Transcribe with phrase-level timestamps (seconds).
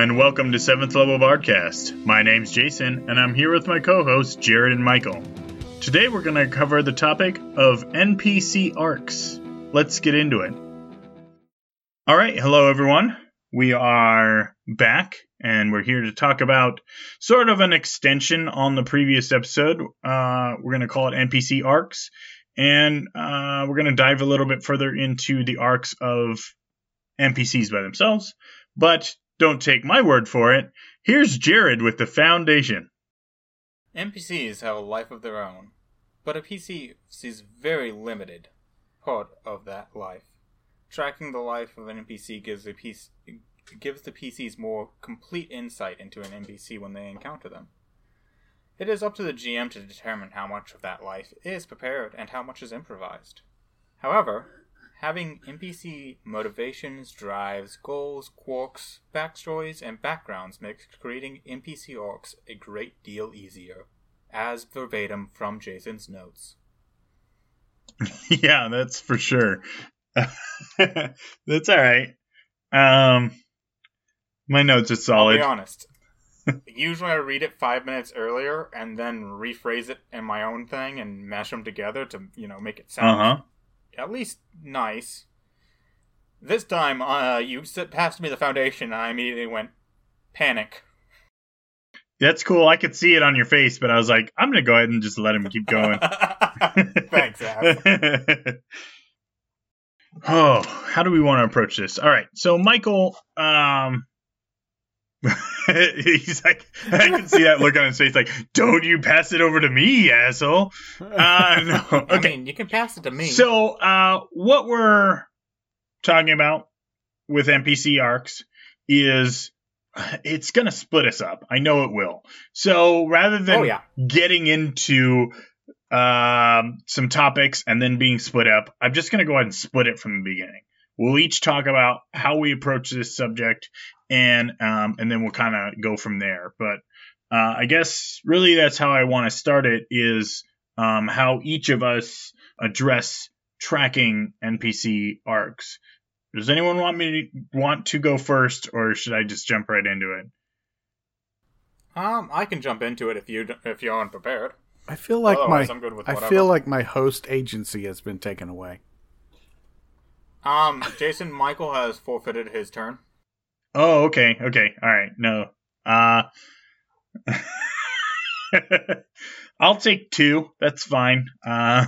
[0.00, 2.06] and welcome to 7th Level Bardcast.
[2.06, 5.22] My name's Jason, and I'm here with my co hosts, Jared and Michael.
[5.82, 9.38] Today we're going to cover the topic of NPC arcs.
[9.74, 10.54] Let's get into it.
[12.08, 13.14] Alright, hello everyone.
[13.52, 16.80] We are back, and we're here to talk about
[17.18, 19.82] sort of an extension on the previous episode.
[20.02, 22.10] Uh, we're going to call it NPC arcs,
[22.56, 26.40] and uh, we're going to dive a little bit further into the arcs of
[27.20, 28.32] NPCs by themselves.
[28.78, 30.70] But don't take my word for it.
[31.02, 32.90] Here's Jared with the foundation.
[33.96, 35.72] NPCs have a life of their own,
[36.24, 38.48] but a PC sees very limited
[39.02, 40.24] part of that life.
[40.90, 43.08] Tracking the life of an NPC gives the PC,
[43.80, 47.68] gives the PCs more complete insight into an NPC when they encounter them.
[48.78, 52.14] It is up to the GM to determine how much of that life is prepared
[52.16, 53.40] and how much is improvised.
[53.98, 54.59] However,
[55.00, 63.02] having NPC motivations, drives, goals, quirks, backstories, and backgrounds makes creating NPC arcs a great
[63.02, 63.86] deal easier,
[64.30, 66.56] as verbatim from Jason's notes.
[68.28, 69.62] yeah, that's for sure.
[70.76, 72.14] that's all right.
[72.72, 73.32] Um,
[74.48, 75.40] my notes are solid.
[75.40, 75.86] I'll be honest.
[76.66, 81.00] Usually, I read it five minutes earlier and then rephrase it in my own thing
[81.00, 83.42] and mash them together to you know make it sound Uh-huh.
[83.96, 85.26] At least nice.
[86.42, 89.70] This time, uh, you passed me the foundation, and I immediately went
[90.32, 90.82] panic.
[92.18, 92.68] That's cool.
[92.68, 94.74] I could see it on your face, but I was like, I'm going to go
[94.74, 95.98] ahead and just let him keep going.
[97.10, 97.40] Thanks,
[100.28, 101.98] oh, how do we want to approach this?
[101.98, 102.26] All right.
[102.34, 104.04] So, Michael, um,
[105.66, 109.40] he's like, I can see that look on his face, like, don't you pass it
[109.40, 110.72] over to me, asshole.
[111.00, 112.06] Uh, no.
[112.10, 113.26] I mean, you can pass it to me.
[113.26, 115.22] So, uh, what we're
[116.02, 116.68] talking about
[117.28, 118.44] with NPC arcs
[118.88, 119.52] is
[120.24, 121.46] it's going to split us up.
[121.50, 122.22] I know it will.
[122.52, 125.32] So, rather than oh yeah, getting into
[125.90, 129.54] um, some topics and then being split up, I'm just going to go ahead and
[129.54, 130.62] split it from the beginning.
[130.96, 133.70] We'll each talk about how we approach this subject,
[134.10, 136.52] and um, and then we'll kind of go from there.
[136.58, 136.80] But
[137.32, 140.44] uh, I guess really that's how I want to start it is
[140.76, 145.78] um, how each of us address tracking NPC arcs.
[146.34, 149.84] Does anyone want me to want to go first, or should I just jump right
[149.84, 150.26] into it?
[151.96, 154.52] um, I can jump into it if you if you're unprepared.
[154.88, 158.00] I feel like Otherwise, my I'm good with I feel like my host agency has
[158.00, 158.80] been taken away.
[160.44, 162.98] Um, Jason Michael has forfeited his turn.
[163.74, 165.12] Oh, okay, okay, all right.
[165.16, 165.46] No,
[165.86, 166.22] uh,
[169.60, 170.50] I'll take two.
[170.60, 171.26] That's fine.
[171.46, 171.86] Uh,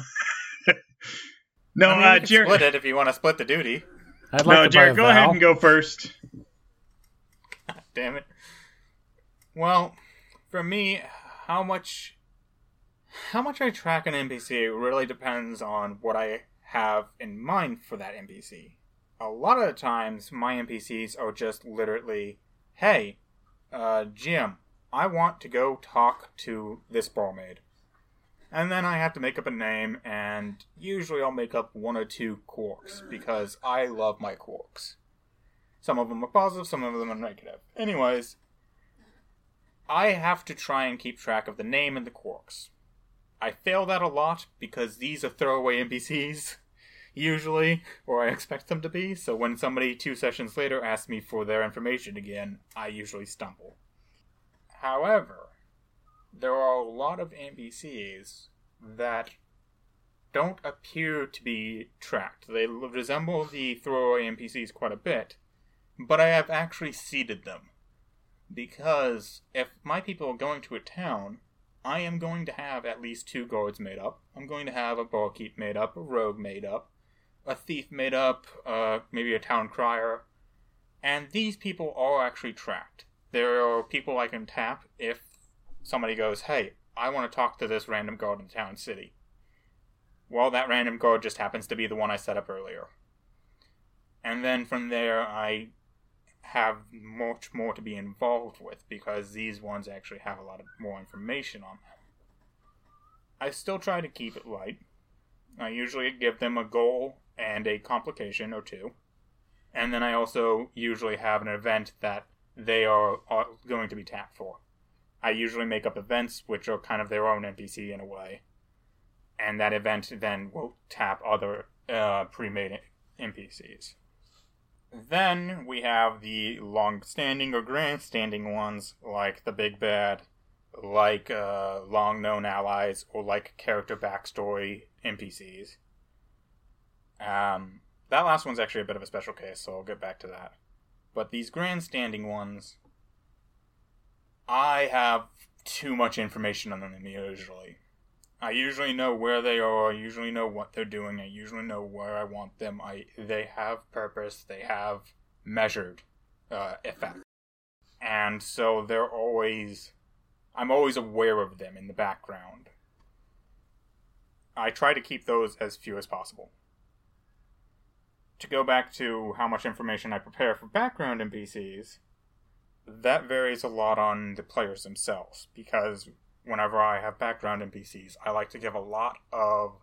[1.75, 2.48] no, I mean, uh, Jared.
[2.48, 3.82] split it if you want to split the duty.
[4.32, 6.12] I'd like no, to Jared, buy go a ahead and go first.
[7.94, 8.25] Damn it.
[9.54, 9.94] Well,
[10.50, 11.03] for me,
[11.47, 12.16] how much
[13.32, 17.97] how much I track an NPC really depends on what I have in mind for
[17.99, 18.76] that NPC.
[19.22, 22.40] A lot of the times, my NPCs are just literally,
[22.74, 23.20] "Hey,
[23.72, 24.58] uh, GM,
[24.92, 27.60] I want to go talk to this barmaid."
[28.50, 31.96] And then I have to make up a name, and usually I'll make up one
[31.96, 34.96] or two quarks because I love my quarks.
[35.80, 37.60] Some of them are positive, some of them are negative.
[37.76, 38.38] Anyways,
[39.88, 42.70] I have to try and keep track of the name and the quarks.
[43.40, 46.56] I fail that a lot because these are throwaway NPCs,
[47.14, 51.20] usually, or I expect them to be, so when somebody two sessions later asks me
[51.20, 53.76] for their information again, I usually stumble.
[54.80, 55.50] However,
[56.32, 58.48] there are a lot of NPCs
[58.80, 59.30] that
[60.32, 62.48] don't appear to be tracked.
[62.48, 65.36] They resemble the throwaway NPCs quite a bit,
[65.98, 67.70] but I have actually seeded them.
[68.52, 71.38] Because if my people are going to a town,
[71.84, 74.22] I am going to have at least two guards made up.
[74.36, 76.91] I'm going to have a barkeep made up, a rogue made up,
[77.46, 80.22] a thief made up, uh, maybe a town crier.
[81.02, 83.04] And these people are actually tracked.
[83.32, 85.22] There are people I can tap if
[85.82, 89.14] somebody goes, hey, I want to talk to this random guard in town city.
[90.28, 92.86] Well, that random guard just happens to be the one I set up earlier.
[94.22, 95.68] And then from there, I
[96.42, 100.66] have much more to be involved with because these ones actually have a lot of
[100.78, 101.98] more information on them.
[103.40, 104.78] I still try to keep it light.
[105.58, 108.93] I usually give them a goal and a complication or two.
[109.75, 112.26] And then I also usually have an event that
[112.56, 114.58] they are, are going to be tapped for.
[115.23, 118.43] I usually make up events which are kind of their own NPC in a way.
[119.38, 122.79] And that event then will tap other uh, pre made
[123.19, 123.94] NPCs.
[124.93, 130.23] Then we have the long-standing or grand-standing ones, like the Big Bad,
[130.82, 135.76] like uh, long-known allies, or like character backstory NPCs.
[137.24, 137.80] Um,
[138.10, 140.26] that last one's actually a bit of a special case, so I'll get back to
[140.26, 140.54] that.
[141.14, 142.76] But these grand-standing ones,
[144.48, 145.26] I have
[145.64, 147.76] too much information on them usually.
[148.40, 149.92] I usually know where they are.
[149.92, 151.20] I usually know what they're doing.
[151.20, 152.80] I usually know where I want them.
[152.82, 154.44] I they have purpose.
[154.46, 155.02] They have
[155.44, 156.02] measured
[156.50, 157.18] uh, effect,
[158.00, 159.92] and so they're always.
[160.56, 162.68] I'm always aware of them in the background.
[164.56, 166.50] I try to keep those as few as possible.
[168.42, 171.98] To go back to how much information I prepare for background NPCs,
[172.88, 176.08] that varies a lot on the players themselves because
[176.44, 179.76] whenever I have background NPCs, I like to give a lot of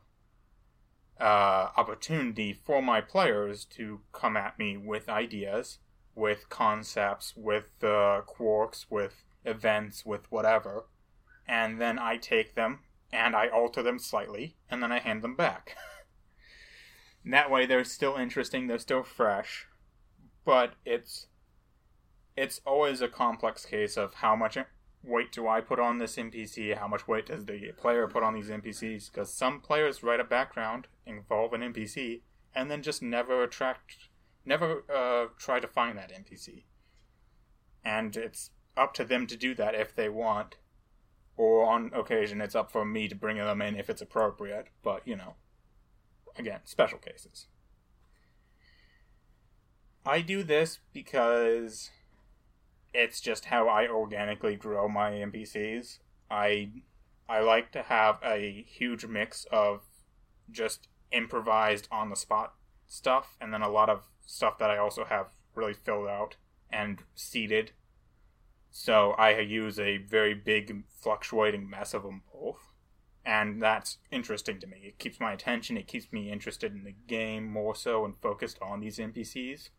[1.21, 5.79] uh, opportunity for my players to come at me with ideas,
[6.13, 10.87] with concepts, with uh, quirks, with events, with whatever,
[11.47, 12.79] and then I take them
[13.09, 15.77] and I alter them slightly, and then I hand them back.
[17.25, 19.67] that way, they're still interesting, they're still fresh,
[20.45, 21.27] but it's
[22.37, 24.57] it's always a complex case of how much
[25.03, 26.77] weight do I put on this NPC?
[26.77, 29.11] How much weight does the player put on these NPCs?
[29.11, 32.21] Because some players write a background, involve an NPC,
[32.55, 34.09] and then just never attract,
[34.45, 36.63] never uh, try to find that NPC.
[37.83, 40.55] And it's up to them to do that if they want,
[41.37, 44.67] or on occasion it's up for me to bring them in if it's appropriate.
[44.83, 45.35] But you know,
[46.37, 47.47] again, special cases.
[50.05, 51.91] I do this because
[52.93, 55.99] it's just how I organically grow my NPCs.
[56.31, 56.71] I
[57.27, 59.83] I like to have a huge mix of
[60.49, 62.55] just improvised on the spot
[62.87, 66.37] stuff and then a lot of stuff that I also have really filled out
[66.71, 67.71] and seeded.
[68.71, 72.68] So I use a very big fluctuating mess of them both.
[73.29, 74.77] And that's interesting to me.
[74.85, 78.57] It keeps my attention, it keeps me interested in the game more so and focused
[78.59, 79.69] on these NPCs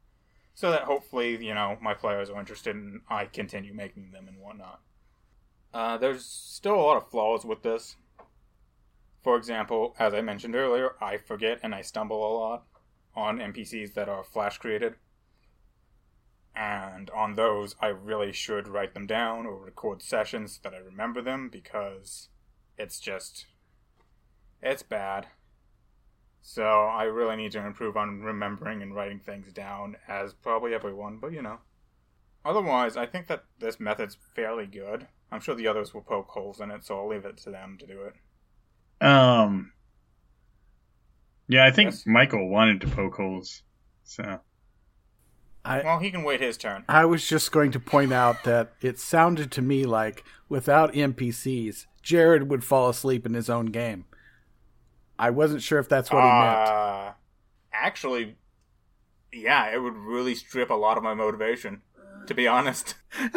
[0.55, 4.39] so that hopefully you know my players are interested and I continue making them and
[4.39, 4.83] whatnot.
[5.75, 7.97] Uh, there's still a lot of flaws with this.
[9.21, 12.67] For example, as I mentioned earlier, I forget and I stumble a lot
[13.17, 14.95] on NPCs that are flash created.
[16.55, 20.79] And on those, I really should write them down or record sessions so that I
[20.79, 22.29] remember them because
[22.81, 23.47] it's just.
[24.63, 25.27] It's bad.
[26.43, 31.19] So I really need to improve on remembering and writing things down, as probably everyone,
[31.19, 31.59] but you know.
[32.45, 35.07] Otherwise, I think that this method's fairly good.
[35.31, 37.77] I'm sure the others will poke holes in it, so I'll leave it to them
[37.79, 39.07] to do it.
[39.07, 39.73] Um.
[41.49, 42.07] Yeah, I think Yes.
[42.07, 43.63] Michael wanted to poke holes.
[44.05, 44.41] So
[45.65, 46.85] I Well, he can wait his turn.
[46.89, 51.87] I was just going to point out that it sounded to me like without NPCs,
[52.03, 54.07] Jared would fall asleep in his own game.
[55.19, 56.69] I wasn't sure if that's what he meant.
[56.69, 57.13] Uh,
[57.73, 58.37] actually,
[59.33, 61.83] yeah, it would really strip a lot of my motivation,
[62.27, 62.95] to be honest.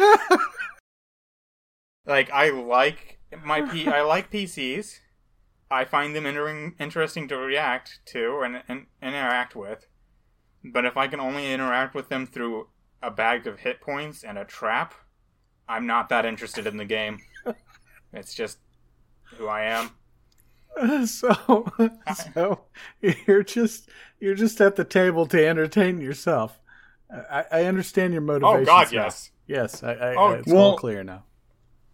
[2.06, 5.00] like, I like my P- I like PCs.
[5.70, 9.86] I find them inter- interesting to react to and, and interact with.
[10.64, 12.68] But if I can only interact with them through
[13.02, 14.94] a bag of hit points and a trap,
[15.68, 17.20] I'm not that interested in the game.
[18.12, 18.58] it's just
[19.36, 19.90] who I am.
[21.06, 21.68] so
[22.34, 22.60] so
[23.26, 26.58] you're just you're just at the table to entertain yourself.
[27.30, 28.62] I, I understand your motivation.
[28.62, 29.30] Oh God, yes.
[29.46, 31.24] Yes, I, I, Oh, it's well- all clear now.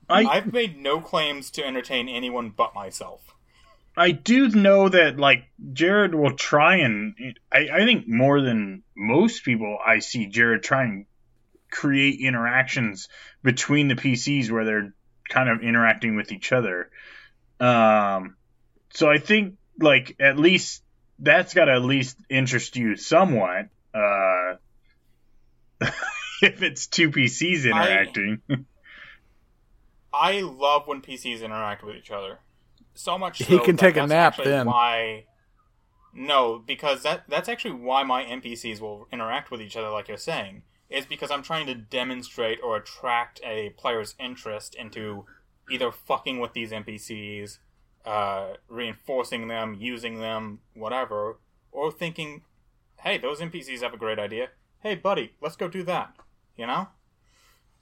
[0.08, 3.34] I I've made no claims to entertain anyone but myself.
[4.00, 7.14] I do know that like Jared will try and
[7.52, 11.04] I, I think more than most people I see Jared try and
[11.70, 13.08] create interactions
[13.42, 14.94] between the PCs where they're
[15.28, 16.90] kind of interacting with each other.
[17.60, 18.36] Um
[18.88, 20.82] so I think like at least
[21.18, 23.68] that's got to at least interest you somewhat.
[23.92, 24.54] Uh
[26.40, 28.40] if it's two PCs interacting.
[30.14, 32.38] I love when PCs interact with each other.
[32.94, 34.66] So much so He can take a nap then.
[34.66, 35.24] Why?
[36.12, 40.16] No, because that that's actually why my NPCs will interact with each other, like you're
[40.16, 45.24] saying, is because I'm trying to demonstrate or attract a player's interest into
[45.70, 47.58] either fucking with these NPCs,
[48.04, 51.38] uh, reinforcing them, using them, whatever,
[51.70, 52.42] or thinking,
[53.00, 54.48] hey, those NPCs have a great idea.
[54.80, 56.14] Hey, buddy, let's go do that.
[56.56, 56.88] You know?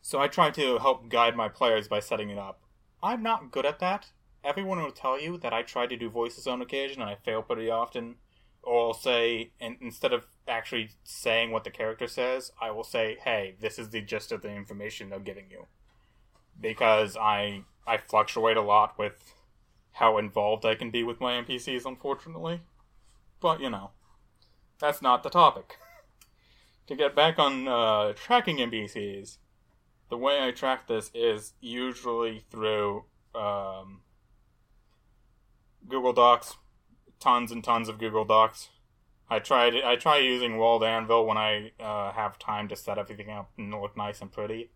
[0.00, 2.60] So I try to help guide my players by setting it up.
[3.02, 4.08] I'm not good at that.
[4.48, 7.42] Everyone will tell you that I try to do voices on occasion and I fail
[7.42, 8.14] pretty often,
[8.62, 13.18] or I'll say, and instead of actually saying what the character says, I will say,
[13.22, 15.66] "Hey, this is the gist of the information they're giving you,"
[16.58, 19.34] because I I fluctuate a lot with
[19.92, 22.62] how involved I can be with my NPCs, unfortunately.
[23.40, 23.90] But you know,
[24.78, 25.76] that's not the topic.
[26.86, 29.36] to get back on uh, tracking NPCs,
[30.08, 34.00] the way I track this is usually through um,
[35.88, 36.56] Google Docs,
[37.20, 38.68] tons and tons of Google Docs.
[39.30, 39.74] I tried.
[39.74, 43.70] I try using World Anvil when I uh, have time to set everything up and
[43.70, 44.70] look nice and pretty.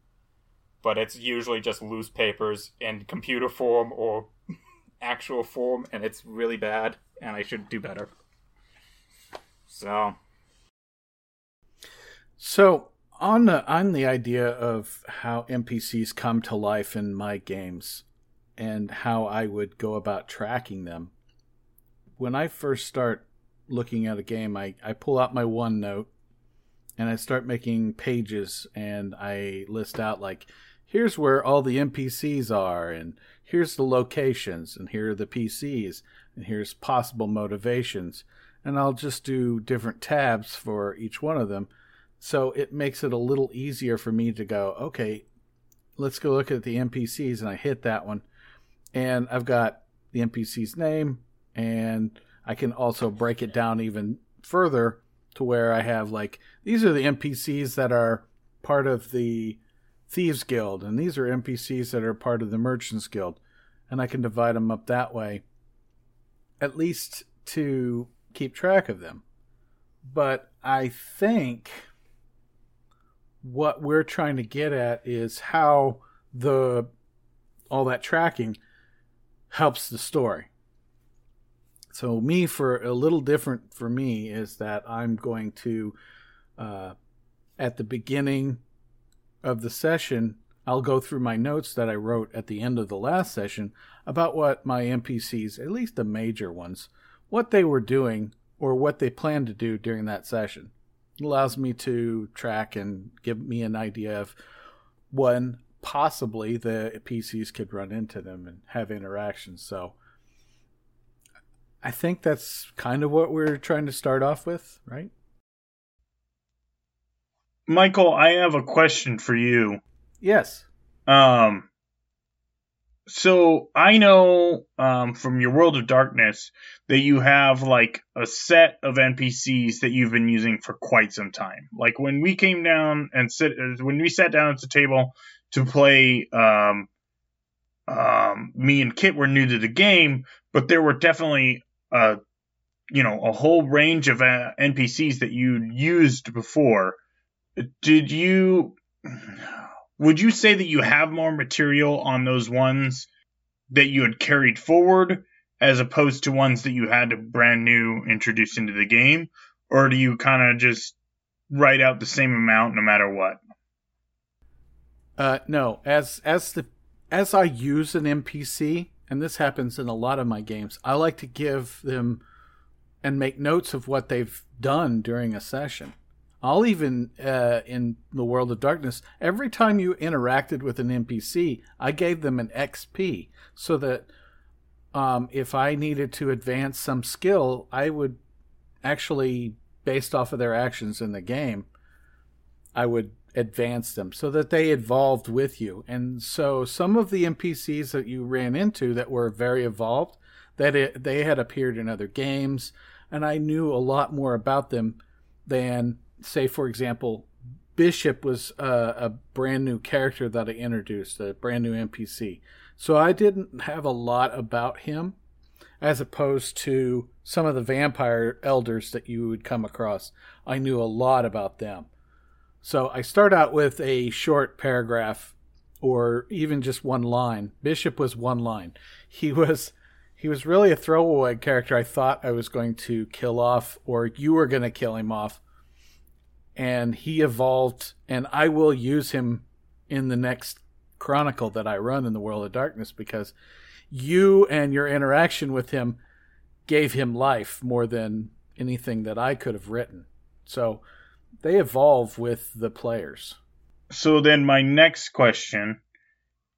[0.83, 4.27] But it's usually just loose papers in computer form or
[5.01, 6.97] actual form, and it's really bad.
[7.21, 8.09] And I should do better.
[9.67, 10.17] So.
[12.37, 12.89] So
[13.21, 18.03] on the on the idea of how NPCs come to life in my games,
[18.57, 21.11] and how I would go about tracking them.
[22.17, 23.27] When I first start
[23.69, 26.07] looking at a game, I, I pull out my OneNote
[26.99, 30.47] and I start making pages and I list out like
[30.85, 36.03] here's where all the NPCs are and here's the locations and here are the PCs
[36.37, 38.25] and here's possible motivations.
[38.65, 41.69] And I'll just do different tabs for each one of them.
[42.21, 45.25] So it makes it a little easier for me to go okay
[45.97, 48.23] let's go look at the NPCs and I hit that one
[48.95, 49.83] and I've got
[50.13, 51.21] the NPC's name,
[51.55, 55.01] and I can also break it down even further
[55.35, 58.27] to where I have like these are the NPCs that are
[58.63, 59.59] part of the
[60.09, 63.41] Thieves Guild, and these are NPCs that are part of the Merchants Guild,
[63.91, 65.43] and I can divide them up that way,
[66.61, 69.23] at least to keep track of them.
[70.13, 71.71] But I think
[73.43, 75.99] what we're trying to get at is how
[76.33, 76.87] the
[77.71, 78.57] all that tracking
[79.53, 80.47] helps the story.
[81.93, 85.95] So, me, for a little different for me, is that I'm going to,
[86.57, 86.95] uh,
[87.59, 88.59] at the beginning
[89.43, 92.89] of the session, I'll go through my notes that I wrote at the end of
[92.89, 93.73] the last session
[94.07, 96.89] about what my NPCs, at least the major ones,
[97.29, 100.71] what they were doing or what they planned to do during that session.
[101.21, 104.35] It allows me to track and give me an idea of
[105.11, 105.59] when
[105.93, 109.61] possibly the PCs could run into them and have interactions.
[109.61, 109.93] So
[111.85, 115.11] I think that's kind of what we're trying to start off with, right?
[117.69, 119.81] Michael, I have a question for you.
[120.19, 120.65] Yes.
[121.07, 121.69] Um
[123.07, 126.53] so I know um, from your World of Darkness
[126.89, 131.33] that you have like a set of NPCs that you've been using for quite some
[131.33, 131.69] time.
[131.77, 135.13] Like when we came down and sit, when we sat down at the table
[135.53, 136.29] to play.
[136.33, 136.89] Um,
[137.89, 142.17] um, me and Kit were new to the game, but there were definitely uh,
[142.91, 146.95] you know a whole range of uh, NPCs that you used before.
[147.81, 148.77] Did you?
[149.99, 153.07] Would you say that you have more material on those ones
[153.71, 155.25] that you had carried forward,
[155.61, 159.29] as opposed to ones that you had to brand new introduce into the game,
[159.71, 160.95] or do you kind of just
[161.51, 163.39] write out the same amount no matter what?
[165.19, 166.67] Uh, no, as as the
[167.11, 170.95] as I use an NPC, and this happens in a lot of my games, I
[170.95, 172.23] like to give them
[173.03, 175.93] and make notes of what they've done during a session.
[176.43, 181.61] I'll even uh, in the world of darkness, every time you interacted with an NPC,
[181.79, 184.07] I gave them an XP so that
[184.95, 188.19] um, if I needed to advance some skill, I would
[188.83, 189.55] actually,
[189.85, 191.67] based off of their actions in the game,
[192.75, 195.85] I would advance them so that they evolved with you.
[195.89, 200.17] And so some of the NPCs that you ran into that were very evolved,
[200.57, 202.73] that it, they had appeared in other games,
[203.11, 204.97] and I knew a lot more about them
[205.47, 207.27] than, say, for example,
[207.75, 212.41] Bishop was a, a brand new character that I introduced, a brand new NPC.
[212.77, 215.15] So I didn't have a lot about him
[215.81, 220.13] as opposed to some of the vampire elders that you would come across.
[220.47, 221.87] I knew a lot about them.
[222.65, 225.35] So I start out with a short paragraph
[225.81, 227.51] or even just one line.
[227.61, 228.75] Bishop was one line.
[229.09, 229.73] He was
[230.15, 234.07] he was really a throwaway character I thought I was going to kill off or
[234.07, 235.41] you were going to kill him off.
[236.55, 239.43] And he evolved and I will use him
[239.89, 240.61] in the next
[241.01, 243.35] chronicle that I run in the World of Darkness because
[243.91, 245.99] you and your interaction with him
[246.69, 250.07] gave him life more than anything that I could have written.
[250.45, 250.81] So
[251.43, 253.35] they evolve with the players.
[253.91, 255.81] So then my next question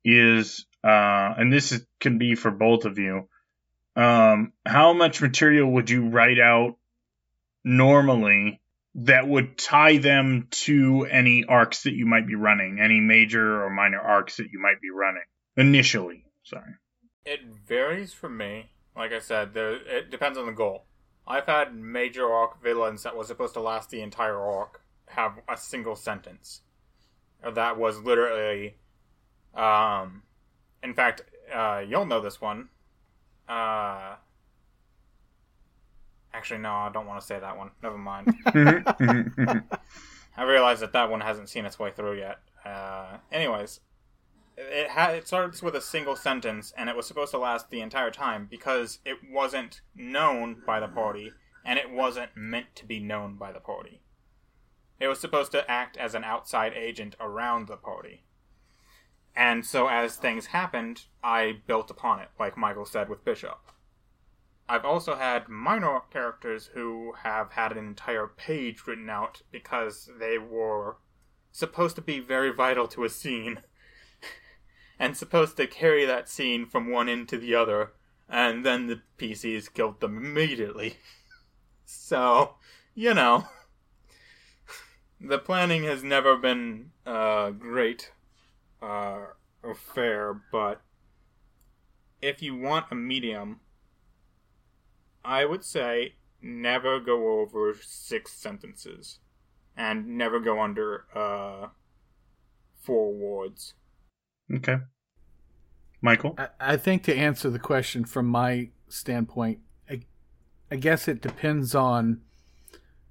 [0.04, 3.28] is, uh, and this is, can be for both of you.
[3.96, 6.76] Um, how much material would you write out
[7.64, 8.60] normally
[8.96, 13.70] that would tie them to any arcs that you might be running, any major or
[13.70, 15.24] minor arcs that you might be running
[15.56, 16.24] initially.
[16.44, 16.74] Sorry.
[17.24, 18.70] It varies for me.
[18.96, 20.86] Like I said, there it depends on the goal.
[21.26, 25.56] I've had major arc villains that was supposed to last the entire arc have a
[25.56, 26.60] single sentence.
[27.42, 28.76] That was literally,
[29.54, 30.22] um,
[30.82, 32.68] in fact, uh, you'll know this one.
[33.48, 34.16] Uh,
[36.32, 37.70] actually, no, I don't want to say that one.
[37.82, 38.34] Never mind.
[40.36, 42.38] I realize that that one hasn't seen its way through yet.
[42.64, 43.80] Uh, anyways,
[44.56, 47.80] it ha- it starts with a single sentence, and it was supposed to last the
[47.80, 51.32] entire time because it wasn't known by the party,
[51.64, 54.00] and it wasn't meant to be known by the party.
[55.00, 58.24] It was supposed to act as an outside agent around the party.
[59.36, 63.58] And so, as things happened, I built upon it, like Michael said with Bishop.
[64.68, 70.38] I've also had minor characters who have had an entire page written out because they
[70.38, 70.96] were
[71.52, 73.62] supposed to be very vital to a scene
[74.98, 77.92] and supposed to carry that scene from one end to the other,
[78.28, 80.96] and then the PCs killed them immediately.
[81.84, 82.56] so,
[82.94, 83.48] you know,
[85.20, 88.12] the planning has never been uh, great
[88.84, 89.26] uh,
[90.52, 90.82] but
[92.20, 93.60] if you want a medium,
[95.24, 99.20] I would say never go over six sentences
[99.76, 101.68] and never go under uh,
[102.82, 103.74] four words.
[104.52, 104.78] Okay.
[106.00, 106.34] Michael?
[106.36, 110.02] I, I think to answer the question from my standpoint, I,
[110.70, 112.20] I guess it depends on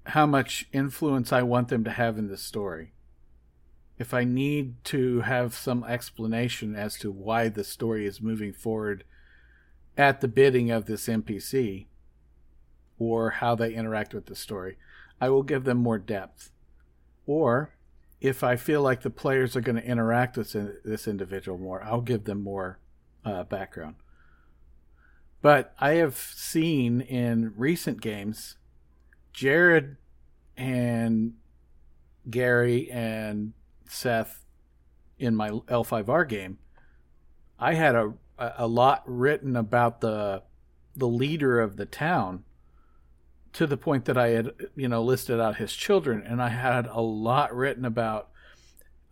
[0.06, 2.92] how much influence I want them to have in the story.
[3.98, 9.04] If I need to have some explanation as to why the story is moving forward
[9.96, 11.86] at the bidding of this NPC
[12.98, 14.76] or how they interact with the story,
[15.20, 16.50] I will give them more depth.
[17.26, 17.74] Or
[18.20, 20.52] if I feel like the players are going to interact with
[20.84, 22.78] this individual more, I'll give them more
[23.24, 23.96] uh, background.
[25.42, 28.56] But I have seen in recent games,
[29.32, 29.96] Jared
[30.56, 31.34] and
[32.30, 33.52] Gary and
[33.86, 34.44] Seth
[35.18, 36.58] in my L5R game,
[37.58, 40.42] I had a a lot written about the
[40.96, 42.44] the leader of the town
[43.54, 46.86] to the point that I had, you know, listed out his children, and I had
[46.86, 48.28] a lot written about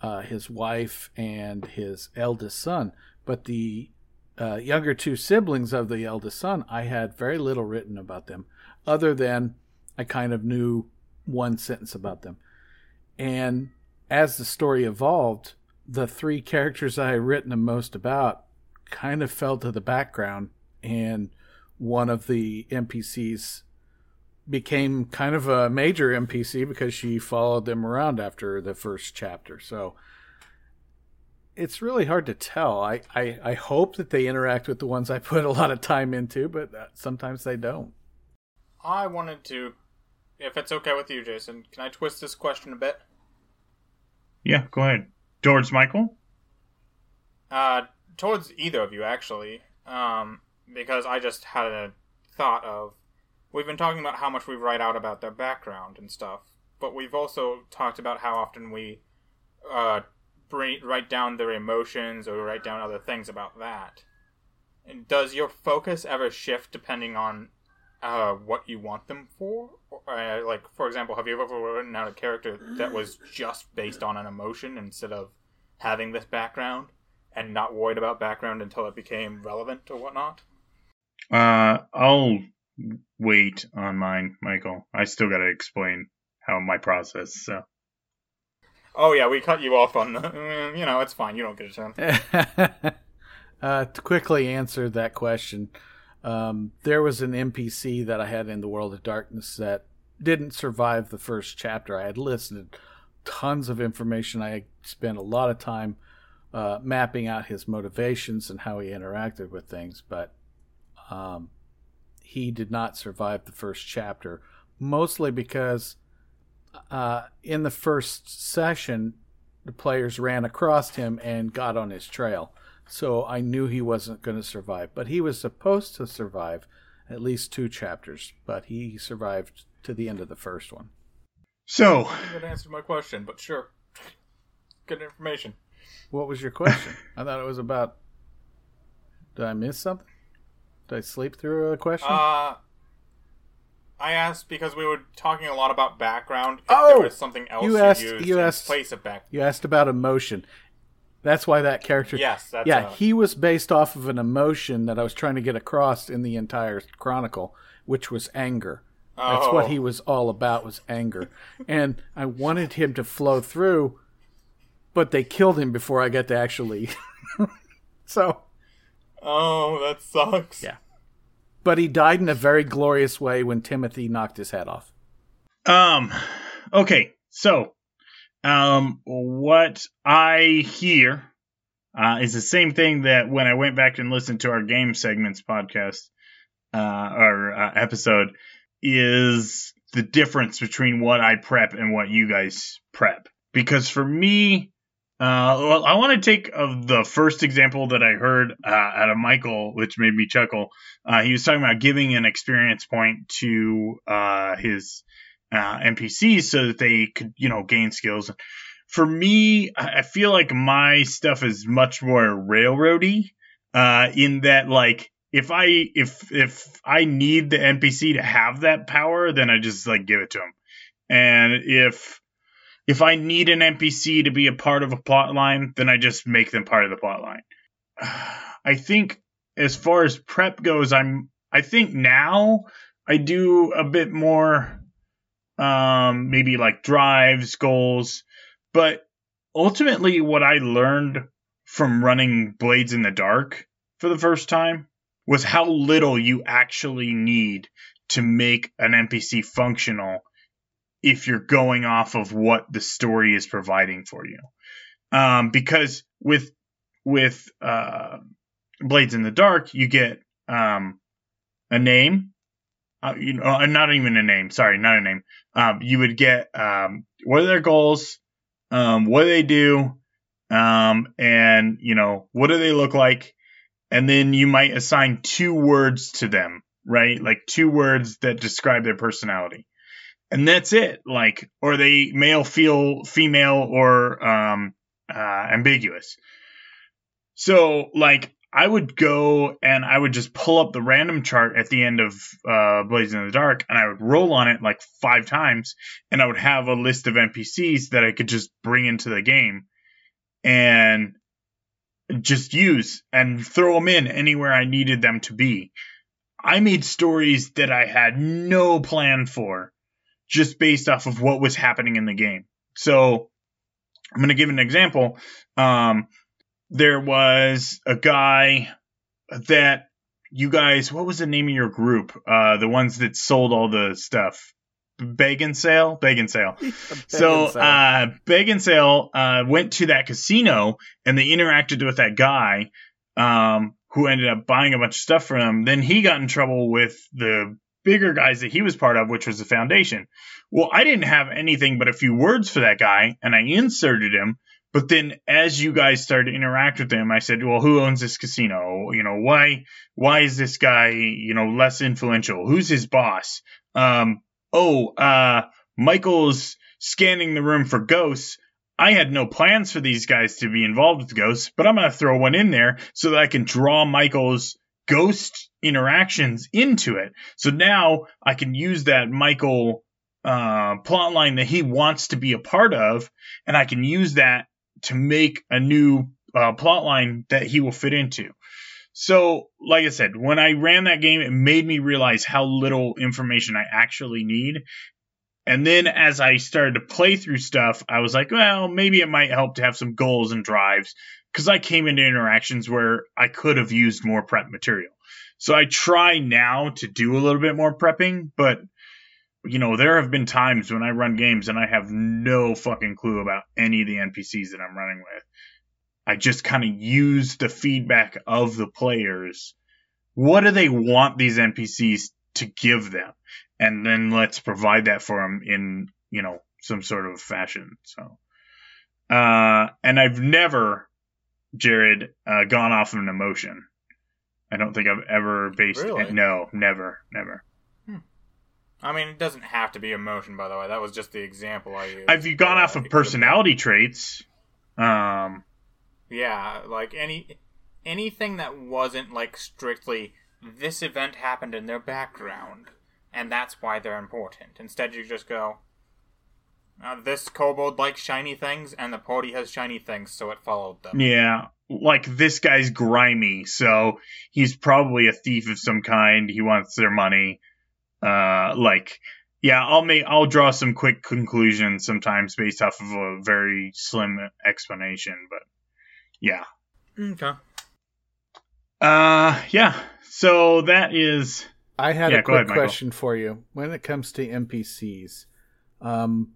[0.01, 2.93] uh, his wife and his eldest son.
[3.25, 3.91] But the
[4.39, 8.47] uh, younger two siblings of the eldest son, I had very little written about them,
[8.85, 9.55] other than
[9.97, 10.87] I kind of knew
[11.25, 12.37] one sentence about them.
[13.17, 13.71] And
[14.11, 15.55] as the story evolved,
[15.87, 18.45] the three characters I had written the most about
[18.87, 20.51] kind of fell to the background,
[20.83, 21.31] and
[21.79, 23.63] one of the NPCs
[24.49, 29.61] became kind of a major NPC because she followed them around after the first chapter.
[29.61, 29.95] So
[31.55, 32.81] it's really hard to tell.
[32.81, 35.81] I, I, I hope that they interact with the ones I put a lot of
[35.81, 37.93] time into, but sometimes they don't.
[38.85, 39.75] I wanted to,
[40.41, 42.99] if it's okay with you, Jason, can I twist this question a bit?
[44.45, 45.07] Yeah, go ahead.
[45.41, 46.17] Towards Michael?
[47.51, 47.83] Uh,
[48.17, 49.61] towards either of you, actually.
[49.87, 50.41] Um,
[50.73, 51.93] because I just had a
[52.37, 52.95] thought of
[53.53, 56.41] we've been talking about how much we write out about their background and stuff,
[56.81, 59.01] but we've also talked about how often we
[59.71, 60.01] uh,
[60.49, 64.03] bring, write down their emotions or write down other things about that.
[64.85, 67.51] And does your focus ever shift depending on
[68.03, 69.71] uh, what you want them for?
[70.09, 74.03] Uh, like, for example, have you ever written out a character that was just based
[74.03, 75.31] on an emotion instead of
[75.79, 76.89] having this background
[77.35, 80.43] and not worried about background until it became relevant or whatnot?
[81.31, 82.41] Uh, I'll
[83.19, 84.87] wait on mine, Michael.
[84.95, 86.07] I still got to explain
[86.41, 87.35] how my process.
[87.35, 87.63] So.
[88.95, 90.73] Oh yeah, we cut you off on the.
[90.77, 91.37] You know, it's fine.
[91.37, 92.95] You don't get a turn.
[93.63, 95.69] uh, to quickly answer that question,
[96.25, 99.85] um, there was an NPC that I had in the World of Darkness that
[100.23, 101.99] didn't survive the first chapter.
[101.99, 102.77] I had listed
[103.25, 104.41] tons of information.
[104.43, 105.97] I spent a lot of time
[106.55, 110.35] uh, mapping out his motivations and how he interacted with things, but
[111.11, 111.51] um,
[112.23, 114.43] he did not survive the first chapter,
[114.79, 115.97] mostly because
[116.91, 119.15] uh, in the first session,
[119.65, 122.53] the players ran across him and got on his trail.
[122.87, 124.91] So I knew he wasn't going to survive.
[124.95, 126.67] But he was supposed to survive
[127.09, 130.91] at least two chapters, but he survived to the end of the first one.
[131.67, 132.09] So.
[132.33, 133.71] That answered my question, but sure.
[134.87, 135.55] Good information.
[136.11, 136.95] What was your question?
[137.17, 137.97] I thought it was about.
[139.35, 140.07] Did I miss something?
[140.93, 142.09] Did I sleep through a question?
[142.11, 142.57] Uh,
[143.99, 146.59] I asked because we were talking a lot about background.
[146.59, 146.89] If Oh!
[146.89, 149.25] there was something else You you, asked- you in asked- place of back.
[149.31, 150.45] You asked about emotion.
[151.23, 152.17] That's why that character.
[152.19, 152.89] Yes, that's yeah.
[152.89, 156.11] uh, He was based off of an emotion that I was trying to get across
[156.11, 157.55] in the entire chronicle,
[157.87, 158.83] which was anger.
[159.17, 159.33] Oh.
[159.33, 159.55] That's Oh.
[159.55, 161.31] what he was all about was anger,
[161.67, 163.99] and I wanted him to flow through,
[164.93, 166.91] but they killed him before I got to actually.
[168.05, 168.43] so,
[169.25, 170.65] Oh, that sucks.
[170.65, 170.79] Yeah.
[171.65, 174.93] But he died in a very glorious way when Timothy knocked his head off.
[175.67, 176.13] Um,
[176.73, 177.75] okay, so,
[178.45, 181.25] um, what I hear
[181.97, 184.95] uh, is the same thing that when I went back and listened to our game
[184.95, 186.09] segments podcast
[186.75, 188.35] uh, or uh, episode
[188.83, 193.29] is the difference between what I prep and what you guys prep.
[193.53, 194.72] Because for me,
[195.23, 199.09] uh, well, I want to take of the first example that I heard uh, out
[199.09, 200.71] of Michael, which made me chuckle.
[201.07, 205.05] Uh, he was talking about giving an experience point to uh, his
[205.53, 208.33] uh, NPCs so that they could, you know, gain skills.
[208.89, 213.31] For me, I feel like my stuff is much more railroady,
[213.75, 218.89] uh, in that like if I if if I need the NPC to have that
[218.89, 220.53] power, then I just like give it to him.
[221.09, 222.21] And if
[222.87, 225.97] if I need an NPC to be a part of a plot line, then I
[225.97, 227.43] just make them part of the plot line.
[228.65, 229.21] I think
[229.57, 232.65] as far as prep goes, I'm I think now
[233.07, 234.81] I do a bit more
[235.59, 238.25] um maybe like drives, goals,
[238.73, 239.07] but
[239.55, 241.29] ultimately what I learned
[241.65, 243.67] from running Blades in the Dark
[243.99, 244.89] for the first time
[245.27, 247.69] was how little you actually need
[248.11, 250.21] to make an NPC functional
[251.03, 254.39] if you're going off of what the story is providing for you.
[255.11, 256.51] Um, because with
[257.05, 258.19] with uh,
[258.81, 261.01] Blades in the Dark, you get um,
[261.71, 262.31] a name,
[263.03, 264.51] uh, you know, uh, not even a name.
[264.51, 265.23] Sorry, not a name.
[265.55, 268.19] Um, you would get um, what are their goals,
[268.71, 269.97] um, what do they do,
[270.51, 273.35] um, and you know what do they look like,
[273.91, 277.21] and then you might assign two words to them, right?
[277.21, 279.67] Like two words that describe their personality
[280.33, 281.03] and that's it.
[281.07, 284.75] Like, or they male, feel female, or um,
[285.15, 285.19] uh,
[285.53, 286.17] ambiguous.
[287.35, 291.69] So, like, I would go and I would just pull up the random chart at
[291.69, 292.15] the end of
[292.49, 295.75] uh, Blades in the Dark, and I would roll on it like five times,
[296.11, 299.23] and I would have a list of NPCs that I could just bring into the
[299.23, 299.67] game
[300.43, 301.15] and
[302.21, 305.73] just use and throw them in anywhere I needed them to be.
[306.43, 309.72] I made stories that I had no plan for
[310.33, 312.47] just based off of what was happening in the game.
[312.75, 313.29] So
[314.13, 315.19] I'm going to give an example.
[315.57, 316.09] Um,
[316.71, 318.71] there was a guy
[319.29, 319.89] that
[320.31, 322.19] you guys, what was the name of your group?
[322.27, 324.55] Uh, the ones that sold all the stuff.
[324.99, 326.57] Beg and sale, beg and sale.
[327.09, 332.17] so, uh, beg and sale uh, went to that casino and they interacted with that
[332.17, 332.71] guy
[333.19, 335.65] um, who ended up buying a bunch of stuff from him.
[335.65, 339.27] Then he got in trouble with the bigger guys that he was part of, which
[339.27, 340.07] was the foundation.
[340.51, 344.15] Well, I didn't have anything but a few words for that guy, and I inserted
[344.15, 344.39] him.
[344.73, 348.01] But then, as you guys started to interact with him, I said, "Well, who owns
[348.01, 348.91] this casino?
[348.93, 349.65] You know, why
[349.95, 352.47] why is this guy you know less influential?
[352.47, 353.43] Who's his boss?
[353.75, 355.43] Um, oh, uh,
[355.77, 358.39] Michael's scanning the room for ghosts."
[358.79, 361.91] I had no plans for these guys to be involved with ghosts, but I'm going
[361.91, 367.13] to throw one in there so that I can draw Michael's ghost interactions into it.
[367.37, 369.85] So now I can use that Michael
[370.25, 373.11] uh, that he wants to be a part of,
[373.47, 374.47] and I can use that
[374.83, 376.53] to make a new uh,
[377.29, 378.31] that he will fit into.
[378.95, 382.95] So, like I said, when I ran that game, it made me realize how little
[382.99, 384.63] information I actually need.
[385.47, 389.09] And then as I started to play through stuff, I was like, well, maybe it
[389.09, 390.95] might help to have some goals and drives
[391.33, 394.93] because I came into interactions where I could have used more prep material.
[395.39, 398.61] So I try now to do a little bit more prepping, but
[399.45, 402.97] you know, there have been times when I run games and I have no fucking
[402.97, 405.25] clue about any of the NPCs that I'm running with.
[406.07, 409.55] I just kind of use the feedback of the players.
[410.15, 413.13] What do they want these NPCs to give them?
[413.59, 417.77] And then let's provide that for them in, you know, some sort of fashion.
[417.83, 418.19] So,
[419.11, 420.89] uh, and I've never,
[421.57, 423.65] Jared, uh, gone off of an emotion.
[424.51, 425.83] I don't think I've ever based.
[425.83, 426.11] Really?
[426.13, 427.43] No, never, never.
[428.85, 430.67] I mean, it doesn't have to be emotion, by the way.
[430.67, 432.11] That was just the example I used.
[432.11, 434.25] Have you gone off of personality traits?
[434.77, 435.45] Um,
[436.11, 437.39] Yeah, like any
[437.87, 442.67] anything that wasn't like strictly this event happened in their background.
[443.13, 444.53] and that's why they're important.
[444.59, 445.59] Instead, you just go,
[446.83, 450.83] uh, this kobold likes shiny things, and the party has shiny things, so it followed
[450.83, 451.01] them.
[451.01, 451.49] Yeah.
[451.69, 453.99] Like this guy's grimy, so
[454.31, 456.29] he's probably a thief of some kind.
[456.29, 457.41] He wants their money.
[458.03, 459.01] Uh, like,
[459.41, 464.19] yeah, I'll make I'll draw some quick conclusions sometimes based off of a very slim
[464.45, 465.43] explanation, but
[466.21, 466.45] yeah.
[466.99, 467.33] Okay.
[468.81, 469.81] Uh, yeah.
[470.11, 471.47] So that is
[471.79, 473.45] I had Yeah, a quick ahead, question for you.
[473.55, 475.25] When it comes to NPCs,
[475.81, 476.33] um,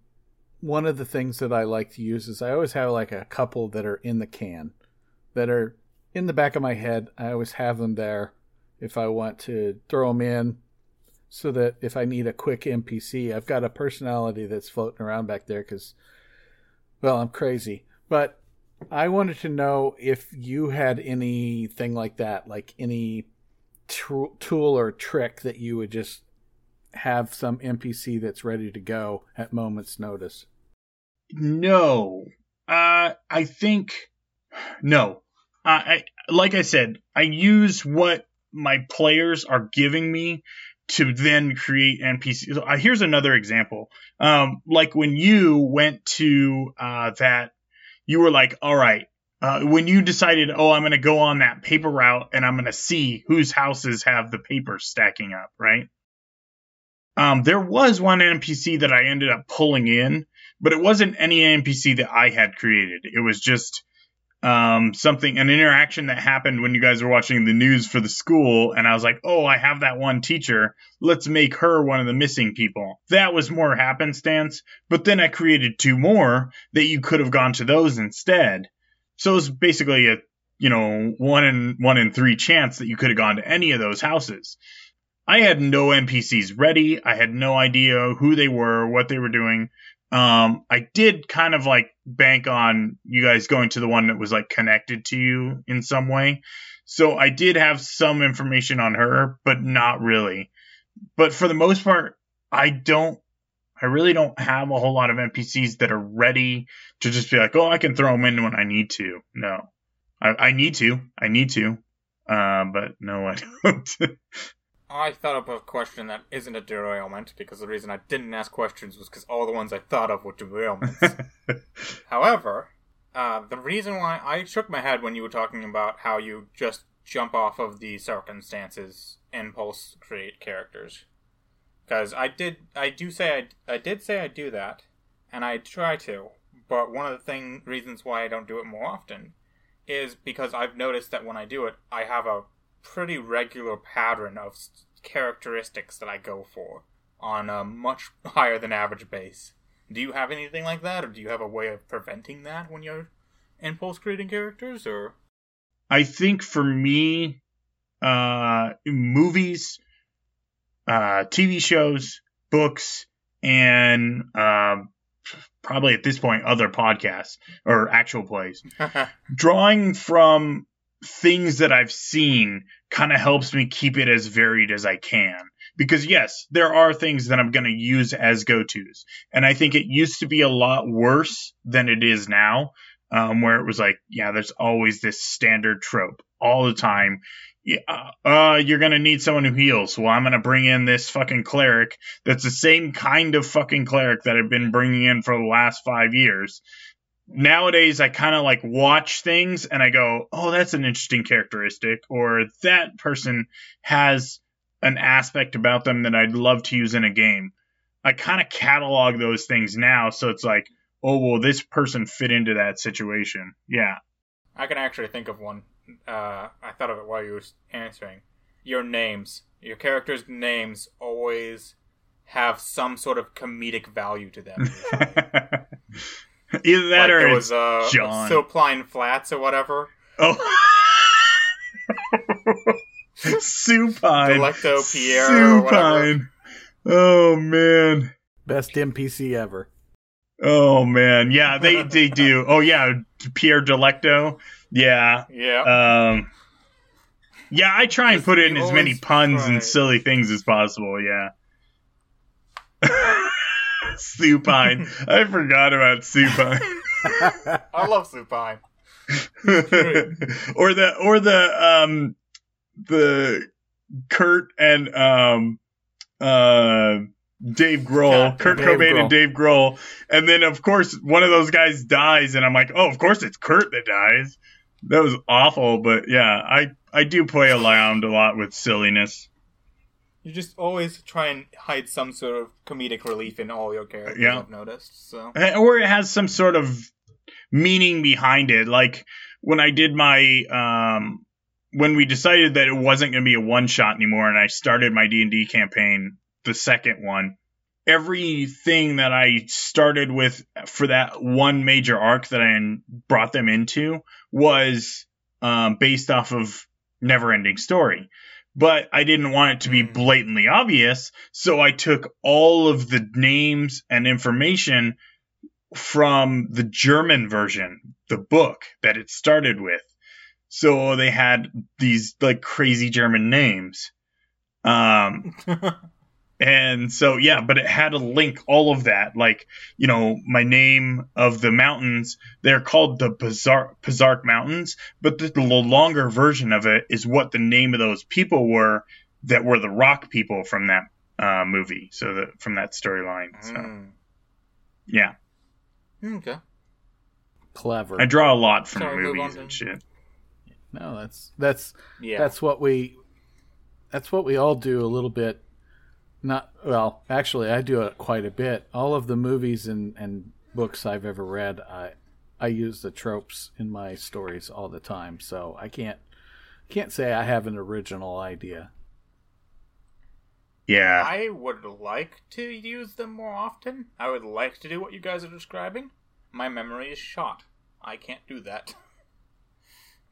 [0.67, 3.25] one of the things that I like to use is I always have like a
[3.27, 4.73] couple that are in the can,
[5.35, 5.77] that are
[6.13, 7.09] in the back of my head.
[7.17, 8.33] I always have them there
[8.81, 10.59] if I want to throw them in,
[11.29, 15.27] so that if I need a quick NPC, I've got a personality that's floating around
[15.27, 15.63] back there.
[15.63, 15.95] Because,
[17.01, 18.41] well, I'm crazy, but
[18.91, 23.29] I wanted to know if you had anything like that, like any
[23.87, 24.35] tool
[24.77, 26.23] or trick that you would just
[26.95, 30.47] have some NPC that's ready to go at moment's notice.
[31.33, 32.25] No.
[32.69, 33.93] Uh, I think
[34.83, 35.23] no.
[35.65, 40.43] Uh, I like I said, I use what my players are giving me
[40.89, 42.57] to then create NPCs.
[42.57, 43.91] Uh, here's another example.
[44.21, 47.53] Um, like when you went to uh, that,
[48.07, 49.07] you were like, all right.
[49.43, 52.55] Uh, when you decided, oh, I'm going to go on that paper route and I'm
[52.55, 55.89] going to see whose houses have the paper stacking up, right?
[57.17, 60.27] Um, there was one NPC that I ended up pulling in,
[60.61, 63.05] but it wasn't any NPC that I had created.
[63.05, 63.83] It was just
[64.43, 68.09] um, something, an interaction that happened when you guys were watching the news for the
[68.09, 70.75] school, and I was like, oh, I have that one teacher.
[71.01, 73.01] Let's make her one of the missing people.
[73.09, 77.55] That was more happenstance, but then I created two more that you could have gone
[77.55, 78.69] to those instead.
[79.17, 80.17] So it was basically a
[80.59, 83.73] you know one in one in three chance that you could have gone to any
[83.73, 84.59] of those houses.
[85.27, 87.03] I had no NPCs ready.
[87.03, 89.71] I had no idea who they were, what they were doing.
[90.13, 94.19] Um, I did kind of like bank on you guys going to the one that
[94.19, 96.43] was like connected to you in some way.
[96.85, 100.51] So I did have some information on her, but not really.
[101.17, 102.17] But for the most part,
[102.53, 103.19] I don't,
[103.81, 106.69] I really don't have a whole lot of NPCs that are ready
[107.01, 109.21] to just be like, oh, I can throw them in when I need to.
[109.35, 109.69] No,
[110.23, 111.01] I, I need to.
[111.21, 111.79] I need to.
[112.29, 113.89] Uh, but no, I don't.
[114.89, 118.53] I thought of a question that isn't a derailment because the reason I didn't ask
[118.53, 121.29] questions was because all the ones I thought of were derailments.
[122.09, 122.69] However,
[123.15, 126.49] uh, the reason why I shook my head when you were talking about how you
[126.55, 131.05] just jump off of the circumstances impulse create characters,
[131.85, 134.83] because I did, I do say I, I did say I do that,
[135.33, 136.29] and I try to,
[136.69, 139.33] but one of the thing reasons why I don't do it more often
[139.89, 142.43] is because I've noticed that when I do it, I have a
[142.93, 144.57] pretty regular pattern of
[145.03, 146.83] characteristics that I go for
[147.21, 149.53] on a much higher than average base.
[149.91, 152.71] Do you have anything like that, or do you have a way of preventing that
[152.71, 153.11] when you're
[153.61, 155.15] impulse creating characters, or
[155.89, 157.41] I think for me,
[158.03, 159.79] uh, movies,
[160.89, 162.21] uh, TV shows,
[162.51, 163.07] books,
[163.43, 164.89] and um
[165.63, 168.63] probably at this point other podcasts or actual plays.
[169.35, 170.67] Drawing from
[171.05, 175.39] things that I've seen kind of helps me keep it as varied as I can.
[175.77, 179.75] Because yes, there are things that I'm going to use as go-tos, and I think
[179.75, 182.73] it used to be a lot worse than it is now
[183.11, 187.21] um, where it was like, yeah, there's always this standard trope all the time.
[187.65, 187.79] Yeah,
[188.25, 189.99] uh, you're gonna need someone who heals.
[189.99, 194.23] Well, I'm gonna bring in this fucking cleric that's the same kind of fucking cleric
[194.23, 196.63] that I've been bringing in for the last five years.
[197.29, 202.01] Nowadays, I kind of like watch things and I go, oh, that's an interesting characteristic,
[202.09, 203.47] or that person
[203.83, 204.41] has
[204.83, 207.53] an aspect about them that I'd love to use in a game.
[208.05, 210.69] I kind of catalog those things now, so it's like,
[211.03, 213.97] oh well this person fit into that situation yeah
[214.57, 215.63] I can actually think of one.
[216.09, 218.23] Uh, I thought of it while you were answering.
[218.65, 221.75] Your names, your characters' names, always
[222.25, 224.71] have some sort of comedic value to them.
[226.65, 228.29] either that like or there it's was uh, John.
[228.29, 229.89] Supine Flats or whatever.
[230.19, 230.37] oh.
[233.15, 234.39] Supine.
[234.39, 236.29] Delecto Pierre supine.
[236.85, 238.13] Oh man.
[238.47, 239.69] Best NPC ever.
[240.43, 241.31] oh man.
[241.31, 242.45] Yeah they they do.
[242.47, 242.93] Oh yeah.
[243.35, 244.39] Pierre delecto.
[244.71, 245.25] Yeah.
[245.31, 245.63] Yeah.
[246.13, 246.31] um
[247.49, 249.53] yeah i try and put in as many puns try.
[249.53, 251.01] and silly things as possible.
[251.01, 251.29] Yeah
[254.01, 256.61] supine i forgot about supine
[257.75, 258.59] I love Supine.
[259.47, 262.17] or the or the um
[262.85, 263.49] the
[264.09, 265.59] Kurt and um
[266.21, 267.01] uh,
[267.43, 269.01] Dave Grohl, Kurt Dave Cobain Grohl.
[269.01, 269.79] and Dave Grohl,
[270.09, 273.23] and then of course one of those guys dies, and I'm like, oh, of course
[273.23, 274.39] it's Kurt that dies.
[274.85, 279.29] That was awful, but yeah, I I do play around a lot with silliness.
[280.27, 284.19] You just always try and hide some sort of comedic relief in all your characters.
[284.19, 284.41] Yeah.
[284.41, 285.09] I've noticed.
[285.09, 286.91] So Eh, or it has some sort of
[287.53, 289.07] meaning behind it like
[289.41, 291.25] when i did my um
[291.73, 294.47] when we decided that it wasn't going to be a one shot anymore and i
[294.49, 297.37] started my d&d campaign the second one
[297.87, 302.59] everything that i started with for that one major arc that i
[303.09, 304.01] brought them into
[304.33, 305.07] was
[305.43, 306.67] um, based off of
[307.01, 308.11] never ending story
[308.57, 309.93] but i didn't want it to be Mm.
[309.93, 314.97] blatantly obvious so i took all of the names and information
[315.75, 319.83] from the German version, the book that it started with.
[320.49, 323.93] So they had these like crazy German names.
[324.65, 325.35] Um,
[326.39, 329.17] and so, yeah, but it had to link all of that.
[329.17, 329.47] Like,
[329.77, 335.29] you know, my name of the mountains, they're called the Pizark, Pizark Mountains, but the,
[335.29, 338.85] the longer version of it is what the name of those people were
[339.25, 340.85] that were the rock people from that
[341.19, 341.89] uh, movie.
[341.93, 343.31] So, that from that storyline.
[343.43, 343.91] So, Mm.
[344.87, 345.15] yeah.
[346.05, 346.37] okay.
[347.55, 348.01] Clever.
[348.01, 349.83] I draw a lot from Sorry, movies and shit.
[350.73, 351.73] no, that's that's
[352.03, 352.19] Yeah.
[352.19, 352.99] that's what we
[353.91, 355.43] that's what we all do a little bit.
[356.27, 358.67] Not well, actually, I do it quite a bit.
[358.75, 361.93] All of the movies and and books I've ever read, I
[362.41, 365.21] I use the tropes in my stories all the time.
[365.21, 365.99] So I can't
[366.69, 368.73] can't say I have an original idea.
[370.67, 371.05] Yeah.
[371.07, 373.87] I would like to use them more often.
[373.97, 375.91] I would like to do what you guys are describing.
[376.33, 377.45] My memory is shot.
[377.81, 378.75] I can't do that.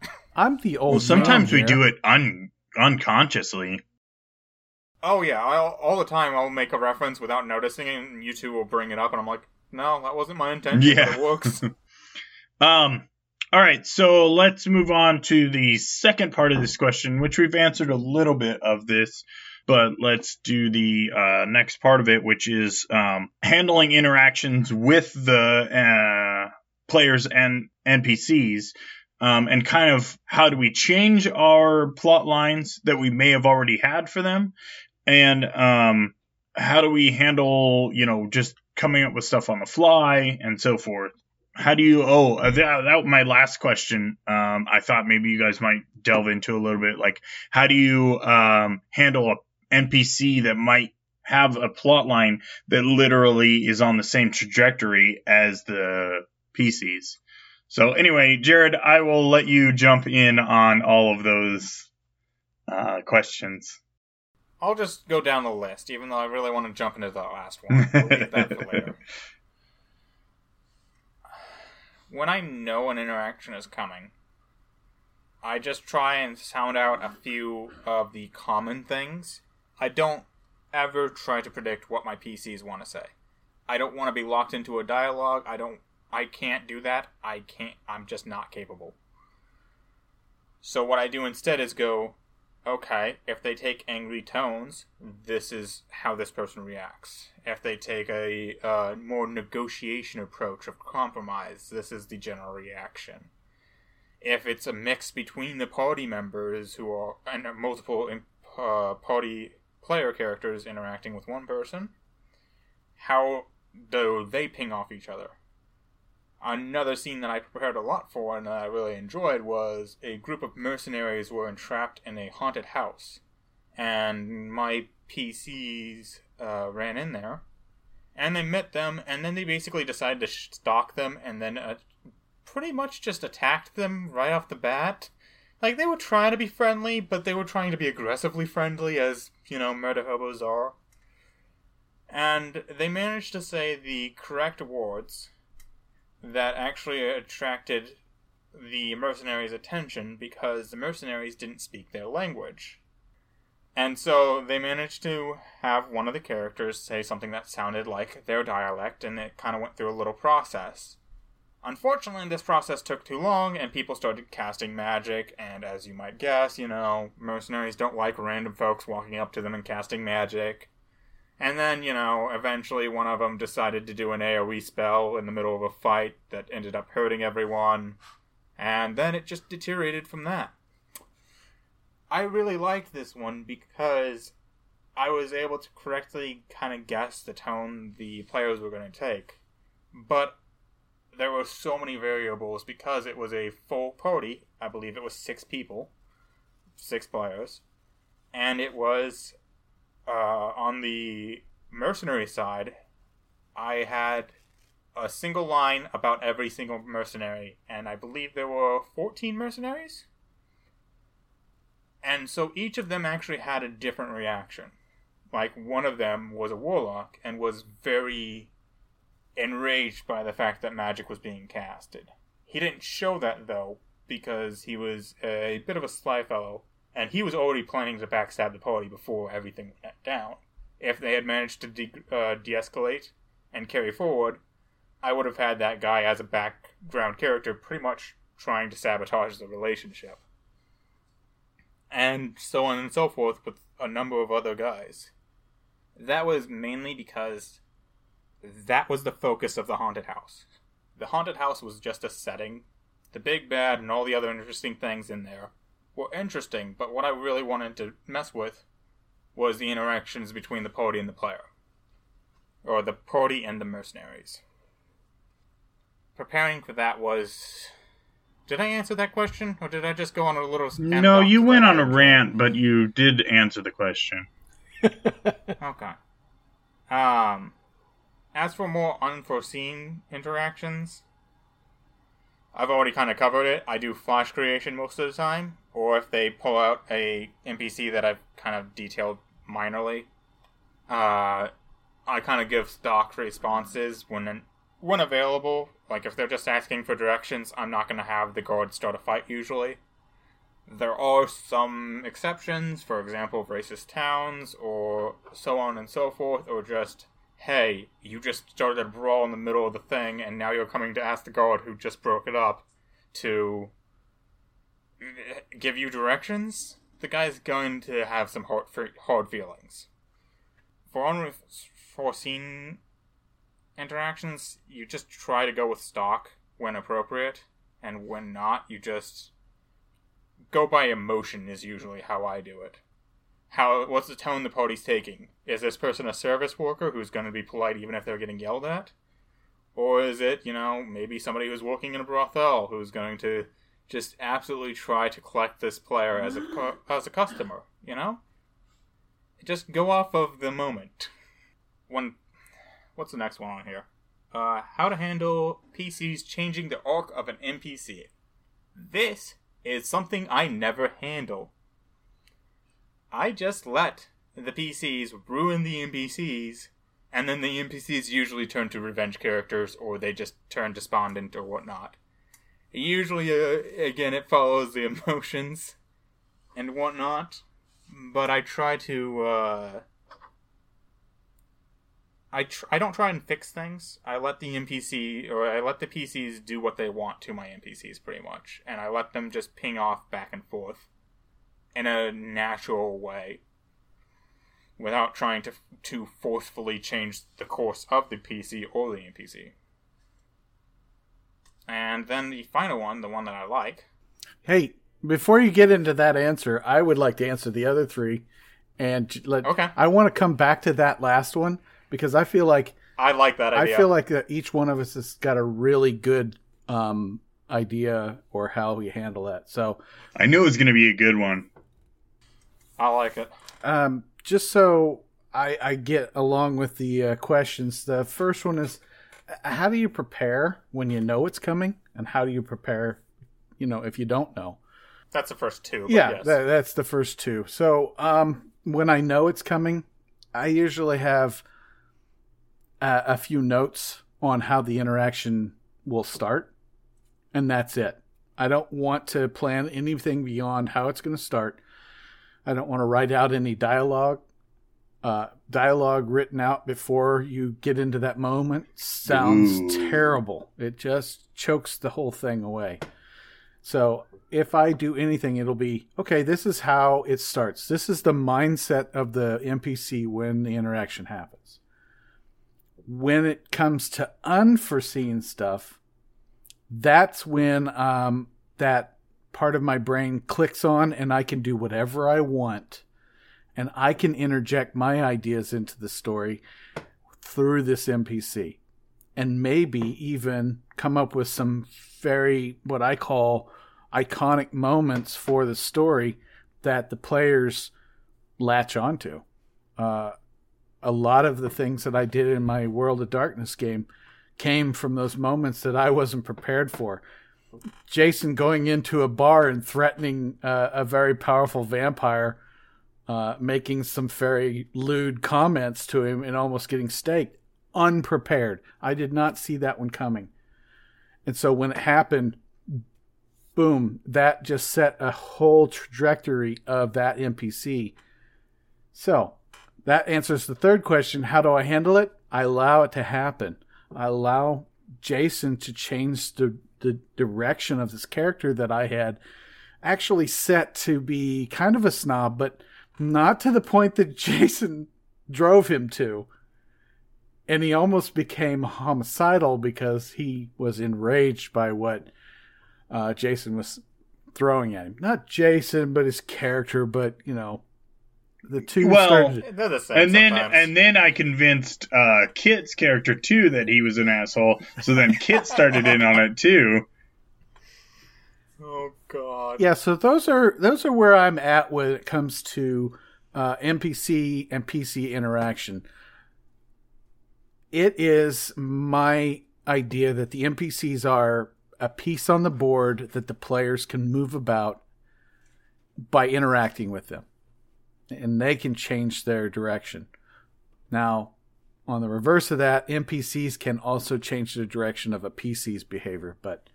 [0.37, 0.93] I'm the old.
[0.93, 1.67] Well, sometimes man we here.
[1.67, 3.81] do it un- unconsciously.
[5.05, 8.33] Oh yeah, I'll, all the time I'll make a reference without noticing, it, and you
[8.33, 10.83] two will bring it up, and I'm like, no, that wasn't my intention.
[10.83, 11.07] Yeah.
[11.07, 11.63] but it works.
[12.61, 13.09] Um.
[13.53, 17.55] All right, so let's move on to the second part of this question, which we've
[17.55, 19.25] answered a little bit of this,
[19.67, 25.13] but let's do the uh, next part of it, which is um, handling interactions with
[25.13, 26.51] the uh,
[26.89, 28.67] players and NPCs,
[29.21, 33.47] um, and kind of how do we change our plot lines that we may have
[33.47, 34.55] already had for them,
[35.07, 36.15] and um,
[36.57, 40.61] how do we handle, you know, just coming up with stuff on the fly and
[40.61, 41.13] so forth?
[41.53, 44.17] How do you oh uh, that, that my last question.
[44.27, 46.99] Um i thought maybe you guys might delve into a little bit.
[46.99, 49.37] Like how do you um handle a
[49.73, 55.65] npc that might have a plot line that literally is on the same trajectory as
[55.65, 56.21] the
[56.57, 57.17] pcs
[57.67, 61.89] so anyway jared i will let you jump in on all of those
[62.71, 63.81] uh questions
[64.61, 67.21] I'll just go down the list, even though I really want to jump into the
[67.21, 67.89] last one.
[67.93, 68.99] We'll leave that for later.
[72.11, 74.13] When I know an interaction is coming,
[75.43, 79.43] I just try and sound out a few of the common things.
[79.81, 80.23] I don't
[80.73, 83.07] ever try to predict what my PCs want to say.
[83.69, 85.43] I don't want to be locked into a dialogue.
[85.47, 85.81] I don't
[86.13, 87.09] I can't do that.
[87.23, 88.95] I can't I'm just not capable.
[90.61, 92.15] So what I do instead is go,
[92.67, 97.29] okay, if they take angry tones, this is how this person reacts.
[97.45, 103.31] If they take a uh, more negotiation approach of compromise, this is the general reaction.
[104.21, 108.09] If it's a mix between the party members who are and multiple
[108.57, 111.91] uh, party player characters interacting with one person,
[112.97, 113.45] how
[113.91, 115.31] do they ping off each other?
[116.47, 120.19] Another scene that I prepared a lot for and that I really enjoyed was a
[120.19, 123.21] group of mercenaries were entrapped in a haunted house.
[123.79, 127.41] And my PCs uh, ran in there,
[128.15, 131.77] and they met them, and then they basically decided to stalk them, and then uh,
[132.45, 135.09] pretty much just attacked them right off the bat.
[135.63, 138.99] Like, they were trying to be friendly, but they were trying to be aggressively friendly,
[138.99, 140.75] as, you know, murder hobos are.
[142.09, 145.31] And they managed to say the correct words
[146.33, 147.97] that actually attracted
[148.53, 152.81] the mercenaries' attention because the mercenaries didn't speak their language.
[153.77, 158.25] And so they managed to have one of the characters say something that sounded like
[158.27, 160.97] their dialect, and it kind of went through a little process.
[161.65, 166.19] Unfortunately, this process took too long, and people started casting magic, and as you might
[166.19, 170.69] guess, you know, mercenaries don't like random folks walking up to them and casting magic.
[171.39, 175.27] And then, you know, eventually one of them decided to do an AoE spell in
[175.27, 177.97] the middle of a fight that ended up hurting everyone.
[178.57, 180.55] And then it just deteriorated from that.
[182.11, 184.33] I really liked this one because
[184.97, 188.99] I was able to correctly kind of guess the tone the players were going to
[188.99, 189.41] take.
[189.93, 190.39] But
[191.17, 194.45] there were so many variables because it was a full party.
[194.61, 195.91] I believe it was six people,
[196.77, 197.61] six players,
[198.33, 199.35] and it was
[200.07, 202.75] uh, on the mercenary side.
[203.57, 204.27] I had
[204.97, 210.07] a single line about every single mercenary, and I believe there were 14 mercenaries.
[212.03, 214.73] And so each of them actually had a different reaction.
[215.33, 218.51] Like one of them was a warlock and was very
[219.37, 222.11] enraged by the fact that magic was being casted.
[222.45, 226.63] He didn't show that though, because he was a bit of a sly fellow,
[226.95, 230.37] and he was already planning to backstab the party before everything went down.
[230.79, 233.11] If they had managed to de- uh, de-escalate
[233.53, 234.39] and carry forward,
[235.03, 239.39] I would have had that guy as a background character, pretty much trying to sabotage
[239.39, 240.19] the relationship,
[241.91, 245.11] and so on and so forth with a number of other guys.
[245.99, 247.61] That was mainly because
[248.43, 250.45] that was the focus of the haunted house.
[250.99, 252.63] The haunted house was just a setting.
[253.13, 255.51] The big bad and all the other interesting things in there
[255.97, 258.65] were interesting, but what I really wanted to mess with
[259.37, 261.41] was the interactions between the party and the player.
[262.65, 264.41] Or the party and the mercenaries.
[266.17, 267.69] Preparing for that was.
[268.47, 270.71] Did I answer that question, or did I just go on a little?
[270.79, 274.27] No, you went on a rant, but you did answer the question.
[274.85, 275.93] okay.
[276.91, 277.53] Um,
[278.35, 281.03] as for more unforeseen interactions,
[282.55, 283.65] I've already kind of covered it.
[283.67, 287.93] I do flash creation most of the time, or if they pull out a NPC
[287.93, 289.19] that I've kind of detailed
[289.51, 290.05] minorly,
[290.89, 291.49] uh,
[292.07, 294.43] I kind of give stock responses when
[294.81, 295.71] when available.
[295.91, 298.95] Like if they're just asking for directions, I'm not going to have the guard start
[298.95, 299.77] a fight usually.
[300.67, 306.63] There are some exceptions, for example, racist towns, or so on and so forth, or
[306.63, 307.07] just
[307.37, 310.65] hey, you just started a brawl in the middle of the thing, and now you're
[310.65, 312.67] coming to ask the guard who just broke it up
[313.13, 313.69] to
[315.59, 318.67] give you directions, the guy's going to have some hard,
[319.03, 319.89] hard feelings.
[320.93, 322.79] For unforeseen
[323.77, 327.45] interactions, you just try to go with stock when appropriate,
[327.83, 329.33] and when not, you just
[330.51, 332.79] go by emotion, is usually how I do it
[333.55, 335.29] how what's the tone the party's taking?
[335.47, 338.41] Is this person a service worker who's going to be polite even if they're getting
[338.41, 338.93] yelled at?
[339.77, 343.47] Or is it, you know, maybe somebody who's working in a brothel who's going to
[343.89, 348.19] just absolutely try to collect this player as a as a customer, you know?
[349.45, 351.11] Just go off of the moment.
[351.89, 352.15] One
[352.95, 353.85] what's the next one on here?
[354.33, 358.05] Uh, how to handle PCs changing the arc of an NPC.
[358.75, 361.53] This is something I never handle
[363.17, 366.67] I just let the PCs ruin the NPCs,
[367.13, 371.45] and then the NPCs usually turn to revenge characters or they just turn despondent or
[371.45, 371.97] whatnot.
[372.75, 375.77] Usually, uh, again, it follows the emotions
[376.57, 377.43] and whatnot,
[378.13, 379.23] but I try to.
[379.23, 379.81] Uh,
[382.33, 384.01] I tr- I don't try and fix things.
[384.05, 387.47] I let the NPC or I let the PCs do what they want to my
[387.47, 390.89] NPCs pretty much, and I let them just ping off back and forth
[391.77, 393.41] in a natural way
[394.81, 395.53] without trying to
[395.85, 399.53] to forcefully change the course of the PC or the NPC.
[401.67, 403.85] And then the final one, the one that I like.
[404.43, 404.75] Hey,
[405.07, 408.23] before you get into that answer, I would like to answer the other three,
[408.79, 409.47] and let.
[409.47, 409.69] Okay.
[409.77, 411.59] I want to come back to that last one
[411.91, 413.75] because I feel like I like that idea.
[413.75, 416.37] I feel like each one of us has got a really good
[416.69, 419.49] um, idea or how we handle that.
[419.49, 419.79] So
[420.17, 421.51] I knew it was going to be a good one.
[422.79, 423.31] I like it.
[423.63, 425.01] Um, just so
[425.33, 428.81] I, I get along with the uh, questions, the first one is
[429.45, 433.01] how do you prepare when you know it's coming, and how do you prepare,
[433.59, 434.59] you know, if you don't know?
[435.13, 435.87] That's the first two.
[435.89, 436.27] yeah, yes.
[436.27, 437.45] that, that's the first two.
[437.47, 439.85] So um, when I know it's coming,
[440.35, 441.45] I usually have
[442.81, 445.55] a, a few notes on how the interaction
[445.87, 446.53] will start,
[447.33, 448.01] and that's it.
[448.37, 451.61] I don't want to plan anything beyond how it's going to start.
[452.45, 454.21] I don't want to write out any dialogue.
[455.05, 459.91] Uh, dialogue written out before you get into that moment sounds Ooh.
[459.91, 460.49] terrible.
[460.57, 462.79] It just chokes the whole thing away.
[463.61, 466.23] So if I do anything, it'll be okay.
[466.23, 467.69] This is how it starts.
[467.69, 471.59] This is the mindset of the NPC when the interaction happens.
[472.89, 475.79] When it comes to unforeseen stuff,
[476.71, 478.97] that's when um, that
[479.35, 482.85] part of my brain clicks on and I can do whatever I want
[483.57, 486.43] and I can interject my ideas into the story
[487.21, 488.59] through this NPC
[489.17, 491.67] and maybe even come up with some
[492.01, 493.51] very what I call
[493.93, 496.19] iconic moments for the story
[496.63, 497.71] that the players
[498.39, 499.23] latch onto.
[499.79, 500.13] Uh,
[500.83, 503.87] a lot of the things that I did in my World of Darkness game
[504.37, 507.03] came from those moments that I wasn't prepared for.
[507.87, 512.37] Jason going into a bar and threatening uh, a very powerful vampire,
[513.09, 517.37] uh, making some very lewd comments to him and almost getting staked.
[517.75, 518.61] Unprepared.
[518.81, 520.29] I did not see that one coming.
[521.27, 522.37] And so when it happened,
[523.55, 527.95] boom, that just set a whole trajectory of that NPC.
[528.93, 529.35] So
[529.85, 531.25] that answers the third question.
[531.25, 532.13] How do I handle it?
[532.31, 533.57] I allow it to happen.
[533.95, 534.67] I allow
[535.01, 539.19] Jason to change the, the direction of this character that I had
[539.83, 542.63] actually set to be kind of a snob, but
[542.99, 544.89] not to the point that Jason
[545.31, 546.27] drove him to.
[547.47, 552.09] And he almost became homicidal because he was enraged by what
[552.91, 553.81] uh, Jason was
[554.35, 554.97] throwing at him.
[554.99, 557.61] Not Jason, but his character, but, you know,
[558.49, 559.57] the two Well, started.
[559.57, 560.55] They're the same and then sometimes.
[560.55, 564.61] and then I convinced uh, Kit's character too that he was an asshole.
[564.83, 566.87] So then Kit started in on it too.
[568.63, 569.61] oh god.
[569.61, 572.99] Yeah, so those are those are where I'm at when it comes to
[573.35, 575.85] uh, NPC and PC interaction.
[577.73, 581.51] It is my idea that the NPCs are
[581.81, 584.83] a piece on the board that the players can move about
[586.11, 587.25] by interacting with them,
[588.11, 590.07] and they can change their direction.
[590.91, 591.31] Now,
[591.87, 596.37] on the reverse of that, NPCs can also change the direction of a PC's behavior,
[596.41, 596.69] but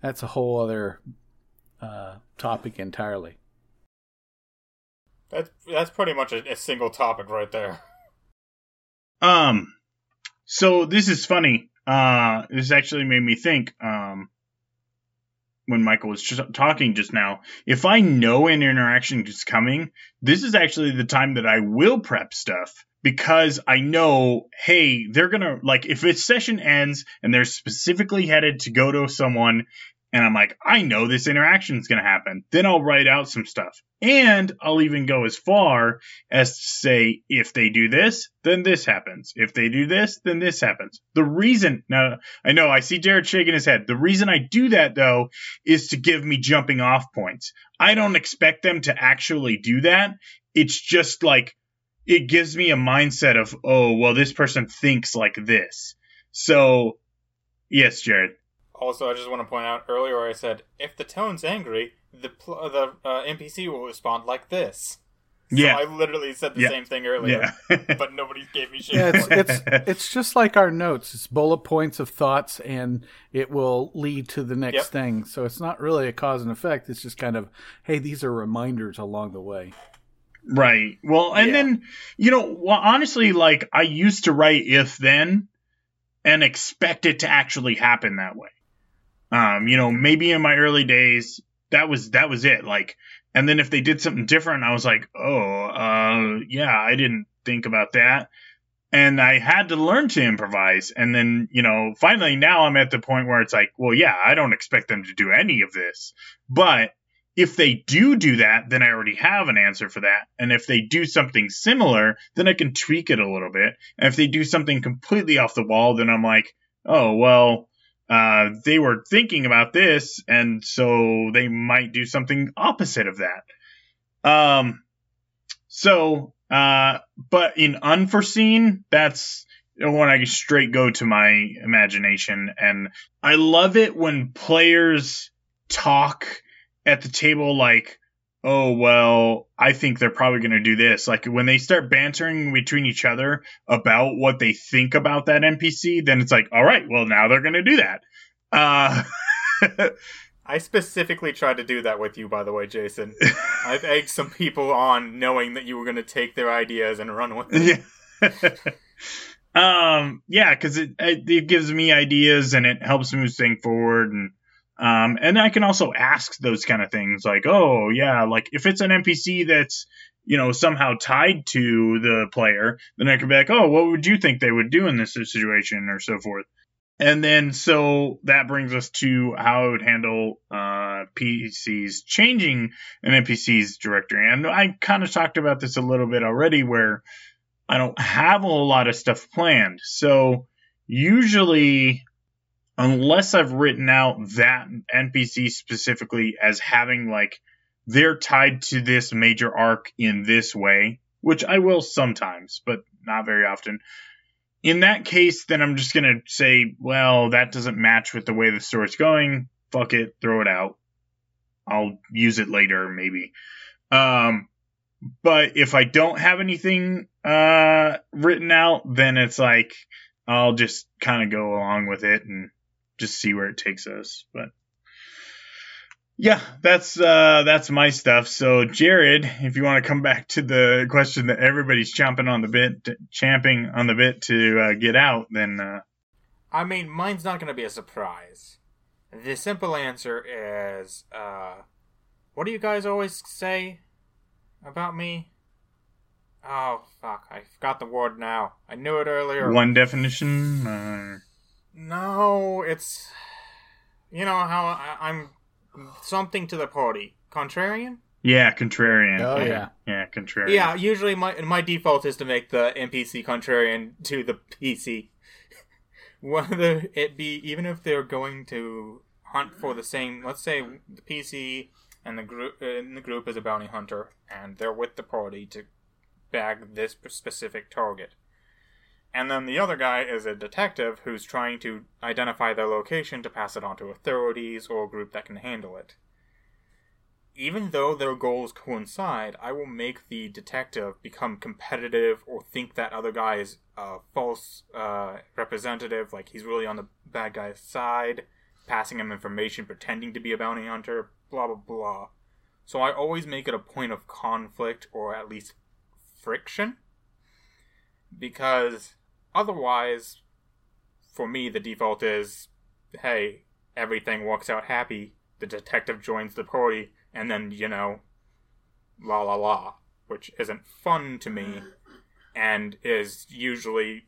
[0.00, 1.00] that's a whole other
[1.82, 3.36] uh, topic entirely.
[5.28, 7.80] That's that's pretty much a, a single topic right there.
[9.20, 9.74] Um,
[10.44, 11.70] so this is funny.
[11.86, 13.74] Uh, this actually made me think.
[13.82, 14.28] Um,
[15.66, 20.42] when Michael was just talking just now, if I know an interaction is coming, this
[20.42, 25.60] is actually the time that I will prep stuff because I know, hey, they're gonna
[25.62, 29.66] like if a session ends and they're specifically headed to go to someone
[30.12, 32.44] and I'm like, I know this interaction is going to happen.
[32.50, 33.80] Then I'll write out some stuff.
[34.02, 36.00] And I'll even go as far
[36.30, 39.32] as to say, if they do this, then this happens.
[39.36, 41.00] If they do this, then this happens.
[41.14, 43.84] The reason, now, I know I see Jared shaking his head.
[43.86, 45.30] The reason I do that, though,
[45.64, 47.52] is to give me jumping off points.
[47.80, 50.16] I don't expect them to actually do that.
[50.54, 51.56] It's just like,
[52.06, 55.94] it gives me a mindset of, oh, well, this person thinks like this.
[56.32, 56.98] So,
[57.70, 58.32] yes, Jared.
[58.82, 62.28] Also, I just want to point out earlier I said if the tone's angry, the
[62.28, 64.98] pl- the uh, NPC will respond like this.
[65.50, 65.76] So Yeah.
[65.76, 66.68] I literally said the Yeah.
[66.70, 67.76] same thing earlier, Yeah.
[67.98, 68.96] but nobody gave me shit.
[68.96, 71.14] Yeah, it's it's it's just like our notes.
[71.14, 74.84] It's bullet points of thoughts, and it will lead to the next Yep.
[74.86, 75.24] thing.
[75.24, 76.88] So it's not really a cause and effect.
[76.90, 77.48] It's just kind of,
[77.84, 79.72] hey, these are reminders along the way.
[80.44, 80.98] Right.
[81.04, 81.52] Well, and Yeah.
[81.52, 81.82] then,
[82.16, 85.48] you know, well, honestly, like I used to write if then
[86.24, 88.48] and expect it to actually happen that way.
[89.32, 92.64] Um, you know, maybe in my early days, that was that was it.
[92.64, 92.96] Like,
[93.34, 97.26] and then if they did something different, I was like, oh, uh, yeah, I didn't
[97.44, 98.28] think about that.
[98.92, 100.90] And I had to learn to improvise.
[100.90, 104.14] And then, you know, finally now I'm at the point where it's like, well, yeah,
[104.22, 106.12] I don't expect them to do any of this.
[106.50, 106.90] But
[107.34, 110.26] if they do do that, then I already have an answer for that.
[110.38, 113.74] And if they do something similar, then I can tweak it a little bit.
[113.96, 116.54] And if they do something completely off the wall, then I'm like,
[116.84, 117.70] oh, well,
[118.12, 123.44] uh, they were thinking about this, and so they might do something opposite of that.
[124.22, 124.82] Um,
[125.68, 126.98] so, uh,
[127.30, 129.46] but in unforeseen, that's
[129.78, 132.52] when I straight go to my imagination.
[132.58, 132.90] And
[133.22, 135.30] I love it when players
[135.70, 136.26] talk
[136.84, 137.98] at the table like,
[138.44, 141.06] oh, well, I think they're probably going to do this.
[141.06, 146.04] Like when they start bantering between each other about what they think about that NPC,
[146.04, 148.02] then it's like, all right, well, now they're going to do that.
[148.50, 149.02] Uh,
[150.44, 153.14] I specifically tried to do that with you, by the way, Jason.
[153.64, 157.14] I've egged some people on knowing that you were going to take their ideas and
[157.16, 157.82] run with it.
[158.22, 158.72] yeah.
[159.54, 164.12] um, yeah, because it, it it gives me ideas and it helps move things forward,
[164.12, 164.32] and
[164.78, 168.66] um, and I can also ask those kind of things like, oh yeah, like if
[168.66, 169.86] it's an NPC that's
[170.24, 174.06] you know somehow tied to the player, then I could be like, oh, what would
[174.06, 176.46] you think they would do in this situation, or so forth.
[176.98, 182.70] And then, so that brings us to how I would handle uh, PCs changing
[183.02, 184.32] an NPC's directory.
[184.32, 187.02] And I kind of talked about this a little bit already, where
[187.68, 189.80] I don't have a whole lot of stuff planned.
[189.82, 190.46] So
[190.86, 192.04] usually,
[192.78, 197.40] unless I've written out that NPC specifically as having like
[197.86, 203.26] they're tied to this major arc in this way, which I will sometimes, but not
[203.26, 203.80] very often
[204.62, 208.50] in that case, then I'm just gonna say, well, that doesn't match with the way
[208.50, 209.48] the story's going.
[209.72, 210.76] Fuck it, throw it out.
[211.66, 213.32] I'll use it later, maybe.
[213.90, 214.48] Um,
[215.22, 219.74] but if I don't have anything uh, written out, then it's like
[220.28, 222.50] I'll just kind of go along with it and
[223.02, 224.24] just see where it takes us.
[224.32, 224.50] But
[226.16, 228.28] yeah, that's uh, that's my stuff.
[228.28, 232.42] So, Jared, if you want to come back to the question that everybody's chomping on
[232.42, 235.58] the bit, champing on the bit to uh, get out, then.
[235.60, 235.80] Uh...
[236.52, 238.58] I mean, mine's not going to be a surprise.
[239.10, 241.54] The simple answer is, uh,
[242.34, 243.80] what do you guys always say
[244.64, 245.32] about me?
[246.44, 247.26] Oh fuck!
[247.30, 248.54] I forgot the word now.
[248.68, 249.52] I knew it earlier.
[249.52, 251.22] One definition.
[251.74, 253.08] No, it's
[254.10, 255.30] you know how I, I'm
[256.02, 257.14] something to the party.
[257.30, 257.98] Contrarian?
[258.22, 259.20] Yeah, contrarian.
[259.20, 259.46] Oh yeah.
[259.46, 259.68] yeah.
[259.86, 260.54] Yeah, contrarian.
[260.54, 265.08] Yeah, usually my my default is to make the NPC contrarian to the PC.
[266.20, 271.02] Whether it be even if they're going to hunt for the same, let's say the
[271.02, 271.70] PC
[272.04, 275.46] and the group in the group is a bounty hunter, and they're with the party
[275.46, 275.64] to
[276.30, 278.14] bag this specific target.
[279.14, 283.30] And then the other guy is a detective who's trying to identify their location to
[283.30, 285.96] pass it on to authorities or a group that can handle it.
[287.34, 292.92] Even though their goals coincide, I will make the detective become competitive or think that
[292.92, 298.24] other guy is a false uh, representative, like he's really on the bad guy's side,
[298.66, 302.08] passing him information, pretending to be a bounty hunter, blah blah blah.
[302.64, 305.54] So I always make it a point of conflict or at least
[306.20, 306.76] friction
[308.18, 308.94] because
[309.34, 310.22] Otherwise,
[311.12, 312.48] for me, the default is
[313.00, 313.44] hey,
[313.76, 315.14] everything works out happy.
[315.38, 318.00] The detective joins the party, and then, you know,
[319.02, 319.74] la la la,
[320.06, 321.62] which isn't fun to me
[322.34, 324.04] and is usually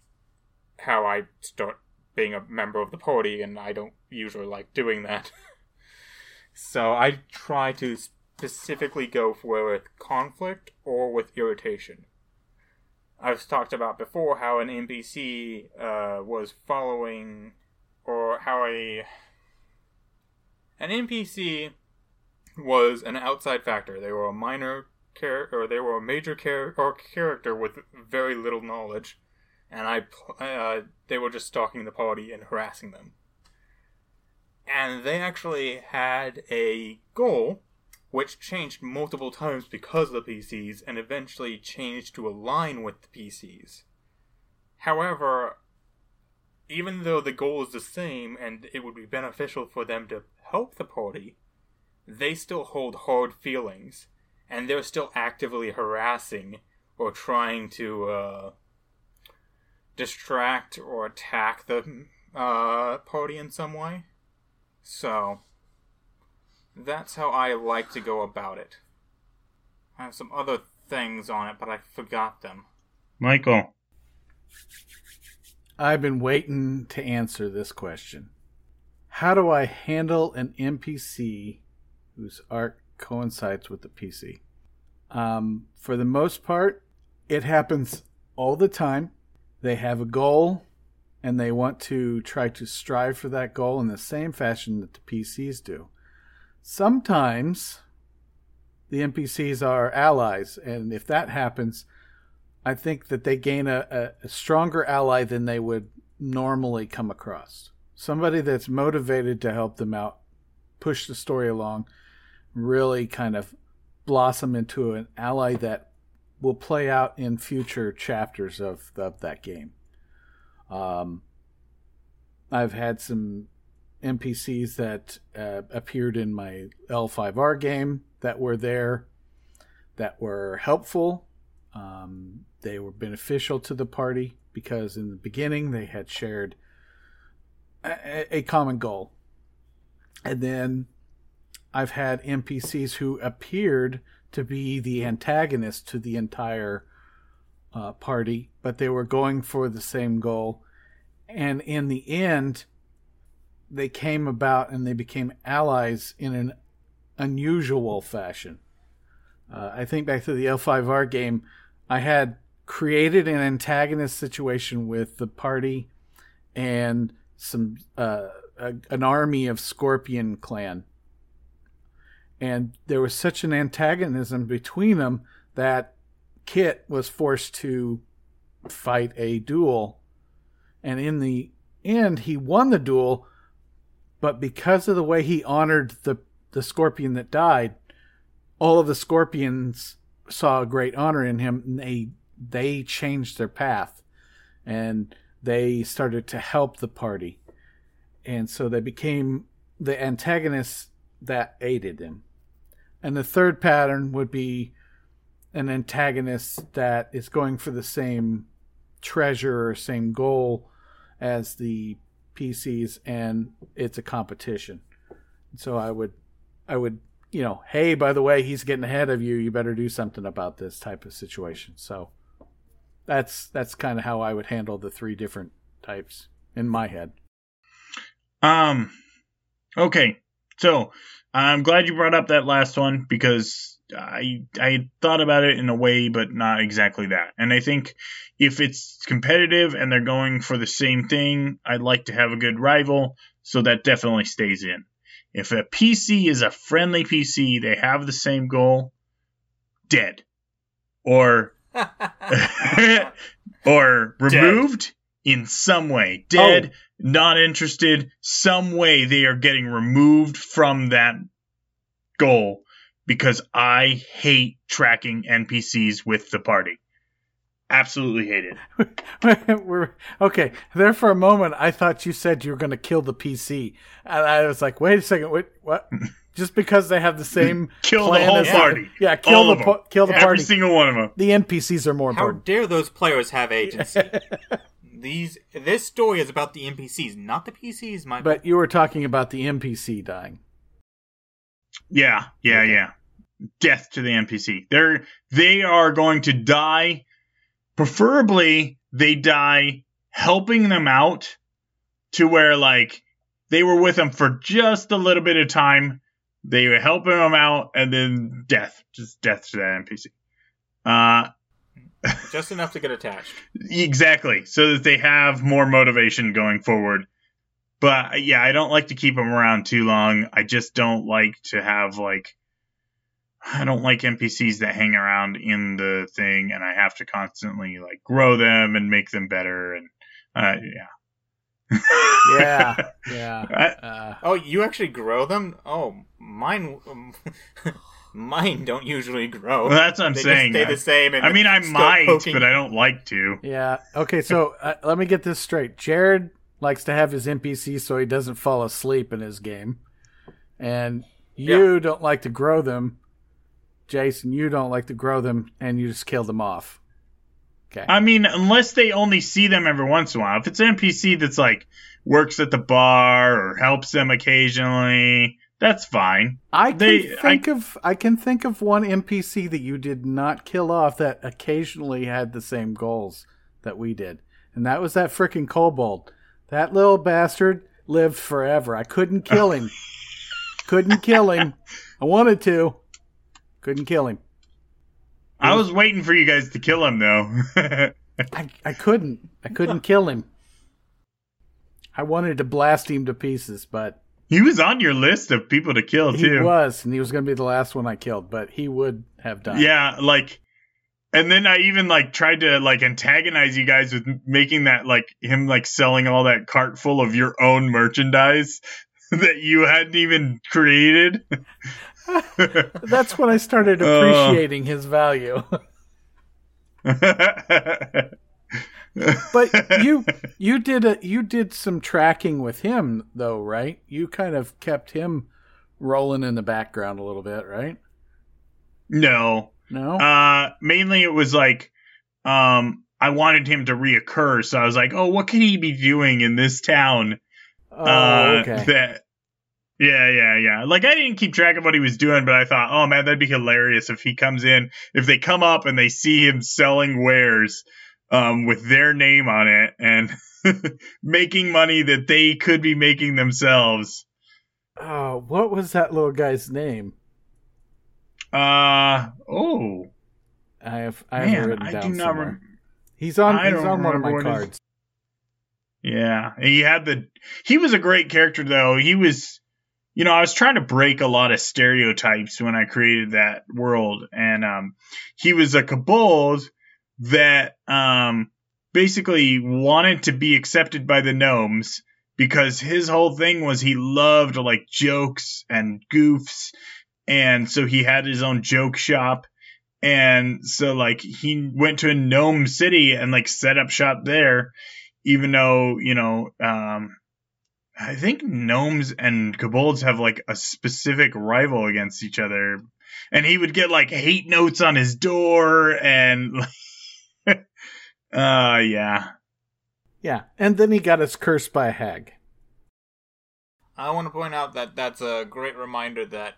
[0.81, 1.79] how I start
[2.15, 5.33] being a member of the party, and I don't usually like doing that.
[6.55, 12.07] so I try to specifically go for with conflict or with irritation.
[13.25, 17.53] I've talked about before how an NPC uh, was following,
[18.05, 19.07] or how a
[20.79, 21.71] an NPC
[22.59, 23.99] was an outside factor.
[23.99, 27.79] They were a minor character, or they were a major character or character with
[28.11, 29.19] very little knowledge,
[29.71, 30.03] and I
[30.39, 33.13] uh, they were just stalking the party and harassing them.
[34.67, 37.63] And they actually had a goal
[38.15, 43.09] which changed multiple times because of the PCs and eventually changed to align with the
[43.09, 43.83] PCs.
[44.77, 45.57] However,
[46.69, 50.23] even though the goal is the same and it would be beneficial for them to
[50.53, 51.35] help the party,
[52.07, 54.07] they still hold hard feelings
[54.49, 56.61] and they're still actively harassing
[56.97, 58.51] or trying to uh,
[59.97, 64.05] distract or attack the uh, party in some way.
[64.85, 65.41] So,
[66.77, 68.79] that's how I like to go about it.
[69.99, 70.59] I have some other
[70.89, 72.67] things on it, but I forgot them.
[73.19, 73.75] Michael.
[75.79, 78.31] I've been waiting to answer this question.
[79.09, 81.61] How do I handle an NPC
[82.17, 84.41] whose arc coincides with the PC?
[85.11, 86.83] Um, for the most part,
[87.29, 88.03] it happens
[88.37, 89.13] all the time.
[89.63, 90.65] They have a goal
[91.23, 94.93] and they want to try to strive for that goal in the same fashion that
[94.93, 95.89] the PCs do.
[96.67, 97.81] Sometimes
[98.89, 101.85] the NPCs are allies, and if that happens,
[102.65, 107.71] I think that they gain a, a, stronger ally than they would normally come across.
[107.95, 110.21] Somebody that's motivated to help them out,
[110.81, 111.87] push the story along,
[112.55, 113.55] really kind of
[114.07, 115.91] blossom into an ally that
[116.41, 119.75] will play out in future chapters of, of that game.
[120.71, 121.21] Um,
[122.51, 123.49] I've had some
[124.05, 129.07] NPCs that uh, appeared in my L5R game that were there,
[129.97, 131.27] that were helpful.
[131.75, 136.55] Um, they were beneficial to the party because in the beginning they had shared
[137.83, 139.13] a, a common goal.
[140.25, 140.87] And then
[141.73, 144.01] I've had NPCs who appeared
[144.33, 146.87] to be the antagonist to the entire
[147.75, 150.63] uh, party, but they were going for the same goal.
[151.29, 152.65] And in the end,
[153.71, 156.53] they came about and they became allies in an
[157.19, 158.59] unusual fashion.
[159.53, 161.43] Uh, I think back to the L5R game,
[161.89, 162.37] I had
[162.67, 165.89] created an antagonist situation with the party
[166.55, 170.85] and some uh, a, an army of Scorpion clan,
[172.41, 175.23] and there was such an antagonism between them
[175.55, 175.95] that
[176.47, 178.01] Kit was forced to
[178.69, 179.99] fight a duel,
[180.83, 181.51] and in the
[181.85, 183.27] end, he won the duel.
[184.25, 186.17] But because of the way he honored the
[186.53, 187.75] the scorpion that died,
[188.59, 189.97] all of the scorpions
[190.31, 192.09] saw a great honor in him, and they
[192.39, 194.03] they changed their path,
[194.65, 197.39] and they started to help the party,
[198.25, 199.45] and so they became
[199.79, 200.87] the antagonists
[201.21, 202.23] that aided them.
[203.03, 204.73] And the third pattern would be
[205.53, 208.47] an antagonist that is going for the same
[209.03, 210.71] treasure or same goal
[211.21, 211.99] as the
[212.35, 214.81] PCs, and it's a competition.
[215.57, 216.13] So I would,
[216.69, 216.99] I would,
[217.31, 219.37] you know, hey, by the way, he's getting ahead of you.
[219.37, 221.75] You better do something about this type of situation.
[221.77, 222.11] So
[223.07, 227.13] that's that's kind of how I would handle the three different types in my head.
[228.43, 228.91] Um.
[229.77, 230.19] Okay,
[230.59, 230.93] so
[231.33, 235.69] I'm glad you brought up that last one because I I thought about it in
[235.69, 237.33] a way, but not exactly that.
[237.39, 237.95] And I think
[238.39, 242.37] if it's competitive and they're going for the same thing, I'd like to have a
[242.37, 244.85] good rival, so that definitely stays in.
[245.33, 248.93] If a PC is a friendly PC, they have the same goal,
[249.89, 250.23] dead.
[251.05, 251.55] Or
[253.67, 254.93] or removed dead.
[255.25, 256.25] in some way.
[256.29, 256.77] Dead, oh.
[256.99, 261.17] not interested, some way they are getting removed from that
[262.19, 262.65] goal
[263.07, 266.79] because I hate tracking NPCs with the party.
[267.71, 269.65] Absolutely hate it.
[269.65, 270.53] We're okay.
[270.75, 273.75] There for a moment, I thought you said you were going to kill the PC,
[274.05, 275.89] and I was like, "Wait a second, wait, what?"
[276.35, 280.07] Just because they have the same kill the whole party, yeah, kill All the kill
[280.07, 280.41] the Every party.
[280.41, 281.11] Every single one of them.
[281.17, 282.49] The NPCs are more How important.
[282.49, 284.03] How dare those players have agency?
[284.83, 288.05] These this story is about the NPCs, not the PCs.
[288.05, 290.41] My but you were talking about the NPC dying.
[291.91, 292.73] Yeah, yeah, okay.
[292.73, 292.91] yeah.
[293.61, 294.67] Death to the NPC.
[294.71, 297.05] They're they are going to die.
[297.77, 301.37] Preferably, they die helping them out
[302.13, 303.03] to where like
[303.51, 306.01] they were with them for just a little bit of time.
[306.45, 310.07] They were helping them out, and then death, just death to that NPC.
[310.85, 311.31] Uh,
[312.31, 313.33] just enough to get attached.
[313.71, 317.07] Exactly, so that they have more motivation going forward.
[317.85, 320.27] But yeah, I don't like to keep them around too long.
[320.33, 322.35] I just don't like to have like
[323.45, 327.79] I don't like NPCs that hang around in the thing and I have to constantly
[327.81, 329.91] like grow them and make them better and
[330.35, 330.55] uh,
[331.71, 331.79] yeah.
[332.39, 332.77] yeah,
[333.13, 333.77] yeah.
[333.83, 335.57] Uh, oh, you actually grow them?
[335.67, 337.13] Oh, mine, um,
[338.15, 339.69] mine don't usually grow.
[339.69, 340.53] Well, that's what I'm they saying.
[340.55, 341.15] stay the same.
[341.15, 342.33] I mean, I might, poking.
[342.33, 343.39] but I don't like to.
[343.43, 343.79] Yeah.
[343.95, 345.77] Okay, so uh, let me get this straight.
[345.77, 346.31] Jared
[346.65, 349.79] likes to have his NPC so he doesn't fall asleep in his game,
[350.59, 351.05] and
[351.37, 351.79] you yeah.
[351.79, 352.99] don't like to grow them.
[353.87, 356.81] Jason, you don't like to grow them, and you just kill them off.
[357.71, 357.85] Okay.
[357.89, 360.41] I mean, unless they only see them every once in a while.
[360.41, 361.67] If it's an NPC that's like
[362.05, 366.39] works at the bar or helps them occasionally, that's fine.
[366.53, 370.07] I can they, think I, of I can think of one NPC that you did
[370.07, 373.27] not kill off that occasionally had the same goals
[373.63, 374.21] that we did,
[374.55, 376.13] and that was that freaking kobold.
[376.55, 378.77] That little bastard lived forever.
[378.77, 379.73] I couldn't kill him.
[380.69, 381.55] couldn't kill him.
[382.01, 382.77] I wanted to.
[383.61, 384.21] Couldn't kill him.
[385.41, 387.41] I was waiting for you guys to kill him though.
[387.57, 389.29] I, I couldn't.
[389.45, 390.27] I couldn't kill him.
[391.97, 395.75] I wanted to blast him to pieces, but he was on your list of people
[395.75, 396.35] to kill too.
[396.35, 398.69] He was, and he was going to be the last one I killed, but he
[398.69, 399.61] would have died.
[399.61, 400.41] Yeah, like
[401.15, 405.15] and then I even like tried to like antagonize you guys with making that like
[405.21, 408.61] him like selling all that cart full of your own merchandise
[409.13, 411.25] that you hadn't even created.
[412.83, 413.87] That's when I started uh.
[413.87, 414.67] appreciating uh.
[414.67, 415.43] his value.
[416.83, 417.01] but
[419.83, 420.05] you
[420.37, 423.79] you did a you did some tracking with him though, right?
[423.87, 425.29] You kind of kept him
[425.79, 427.77] rolling in the background a little bit, right?
[428.91, 429.54] No.
[429.71, 429.97] No.
[429.97, 431.71] Uh, mainly it was like,
[432.25, 435.73] um, I wanted him to reoccur, so I was like, oh, what could he be
[435.73, 437.21] doing in this town?
[437.71, 438.65] Oh, uh, okay.
[438.67, 439.01] That.
[439.79, 440.65] Yeah, yeah, yeah.
[440.65, 443.05] Like I didn't keep track of what he was doing, but I thought, oh man,
[443.05, 446.43] that'd be hilarious if he comes in, if they come up and they see him
[446.43, 447.65] selling wares,
[448.11, 450.11] um, with their name on it and
[451.03, 454.07] making money that they could be making themselves.
[454.79, 456.95] Oh, what was that little guy's name?
[458.35, 459.91] Uh oh.
[460.65, 462.27] I have I have written I down do somewhere.
[462.27, 462.41] rem-
[462.97, 464.61] he's on I he's on one of my what his- cards.
[465.83, 467.09] Yeah, he had the.
[467.45, 468.77] He was a great character though.
[468.79, 469.41] He was,
[469.95, 473.45] you know, I was trying to break a lot of stereotypes when I created that
[473.53, 474.77] world, and um,
[475.17, 476.49] he was a kobold
[477.01, 478.31] that um
[478.73, 481.83] basically wanted to be accepted by the gnomes
[482.17, 486.53] because his whole thing was he loved like jokes and goofs,
[487.07, 489.27] and so he had his own joke shop.
[489.83, 494.53] And so, like, he went to a gnome city and like set up shop there,
[495.05, 496.97] even though you know um
[497.79, 502.63] i think gnomes and kobolds have like a specific rival against each other
[503.13, 506.37] and he would get like hate notes on his door and
[507.27, 507.37] uh
[508.13, 509.09] yeah
[510.01, 512.13] Yeah, and then he got us cursed by a hag.
[513.77, 516.35] I want to point out that that's a great reminder that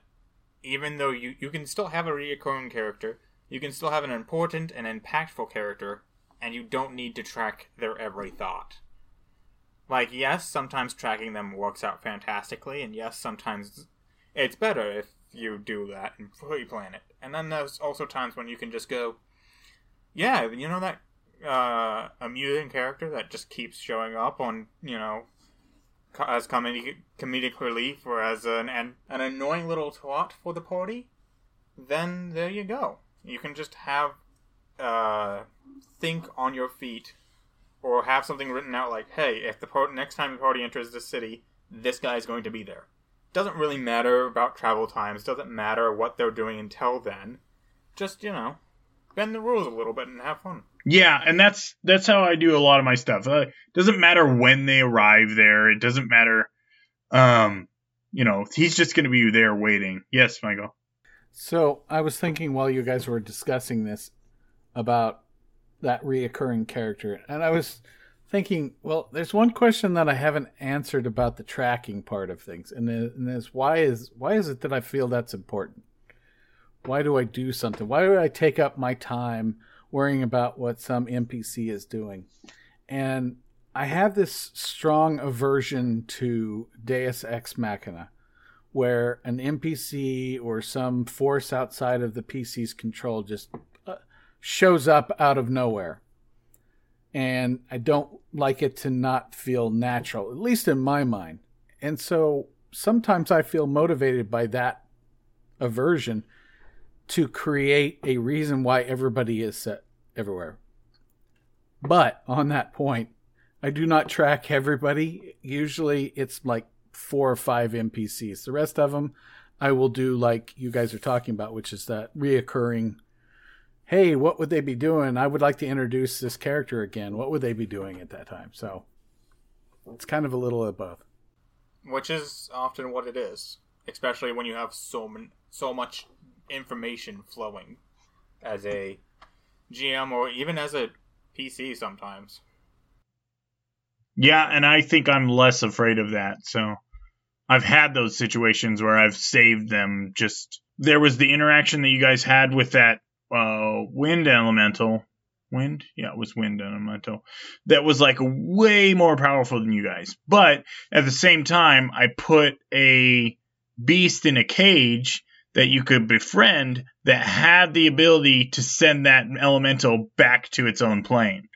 [0.67, 4.11] even though you, you can still have a reoccurring character, you can still have an
[4.11, 6.03] important and impactful character,
[6.43, 8.79] and you don't need to track their every thought.
[9.89, 13.87] Like, yes, sometimes tracking them works out fantastically, and yes, sometimes
[14.35, 17.03] it's better if you do that and pre plan it.
[17.23, 19.17] And then there's also times when you can just go,
[20.14, 21.01] yeah, you know that
[21.47, 25.25] uh, amusing character that just keeps showing up on, you know,
[26.21, 31.09] as comedic, comedic relief or as an, an an annoying little twat for the party,
[31.77, 32.99] then there you go.
[33.25, 34.12] You can just have
[34.79, 35.43] uh,
[36.01, 37.14] think on your feet,
[37.83, 40.91] or have something written out like, "Hey, if the par- next time the party enters
[40.91, 42.87] the city, this guy is going to be there."
[43.33, 45.25] Doesn't really matter about travel times.
[45.25, 47.39] Doesn't matter what they're doing until then.
[47.95, 48.57] Just you know,
[49.14, 50.62] bend the rules a little bit and have fun.
[50.87, 54.26] Yeah and that's that's how i do a lot of my stuff uh, doesn't matter
[54.34, 56.49] when they arrive there it doesn't matter
[57.11, 57.68] um
[58.12, 60.74] you know he's just gonna be there waiting yes michael
[61.39, 64.11] So I was thinking while you guys were discussing this
[64.74, 65.20] about
[65.82, 67.82] that reoccurring character, and I was
[68.30, 72.72] thinking, well, there's one question that I haven't answered about the tracking part of things,
[72.72, 72.89] and
[73.28, 75.82] is why is why is it that I feel that's important?
[76.87, 77.87] Why do I do something?
[77.87, 79.57] Why do I take up my time
[79.91, 82.26] worrying about what some NPC is doing?
[82.89, 83.37] And
[83.74, 88.11] I have this strong aversion to Deus Ex Machina
[88.76, 93.49] where an NPC or some force outside of the PC's control just
[93.87, 93.95] uh,
[94.39, 96.03] shows up out of nowhere.
[97.14, 101.39] And I don't like it to not feel natural, at least in my mind.
[101.80, 104.84] And so sometimes I feel motivated by that
[105.59, 106.24] aversion
[107.09, 109.85] to create a reason why everybody is set
[110.17, 110.59] everywhere.
[111.83, 113.11] But on that point,
[113.63, 115.37] I do not track everybody.
[115.43, 118.45] Usually it's like four or five NPCs.
[118.45, 119.15] The rest of them,
[119.61, 122.97] I will do like you guys are talking about, which is that reoccurring.
[123.87, 125.17] Hey, what would they be doing?
[125.17, 127.17] I would like to introduce this character again.
[127.17, 128.51] What would they be doing at that time?
[128.53, 128.85] So
[129.93, 131.05] it's kind of a little of both.
[131.85, 135.09] which is often what it is, especially when you have so
[135.51, 136.07] so much
[136.51, 137.76] information flowing
[138.42, 138.99] as a
[139.72, 140.88] GM or even as a
[141.38, 142.40] PC sometimes.
[144.16, 146.38] Yeah, and I think I'm less afraid of that.
[146.42, 146.76] So
[147.49, 150.12] I've had those situations where I've saved them.
[150.14, 153.01] Just there was the interaction that you guys had with that
[153.34, 155.05] uh, wind elemental.
[155.53, 155.84] Wind?
[155.97, 157.24] Yeah, it was wind elemental.
[157.66, 160.16] That was like way more powerful than you guys.
[160.26, 163.36] But at the same time, I put a
[163.82, 165.22] beast in a cage
[165.57, 170.83] that you could befriend that had the ability to send that elemental back to its
[170.83, 171.49] own plane.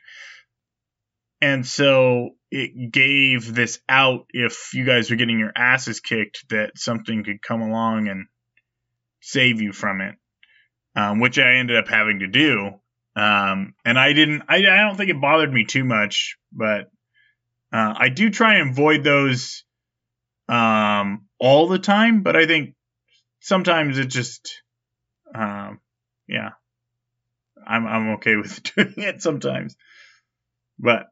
[1.39, 6.79] And so it gave this out if you guys were getting your asses kicked that
[6.79, 8.25] something could come along and
[9.19, 10.15] save you from it,
[10.95, 12.71] um, which I ended up having to do.
[13.15, 16.89] Um, and I didn't, I, I don't think it bothered me too much, but
[17.71, 19.63] uh, I do try and avoid those
[20.49, 22.23] um, all the time.
[22.23, 22.73] But I think
[23.41, 24.61] sometimes it just,
[25.35, 25.81] um,
[26.27, 26.51] yeah,
[27.65, 29.75] I'm I'm okay with doing it sometimes.
[30.79, 31.07] But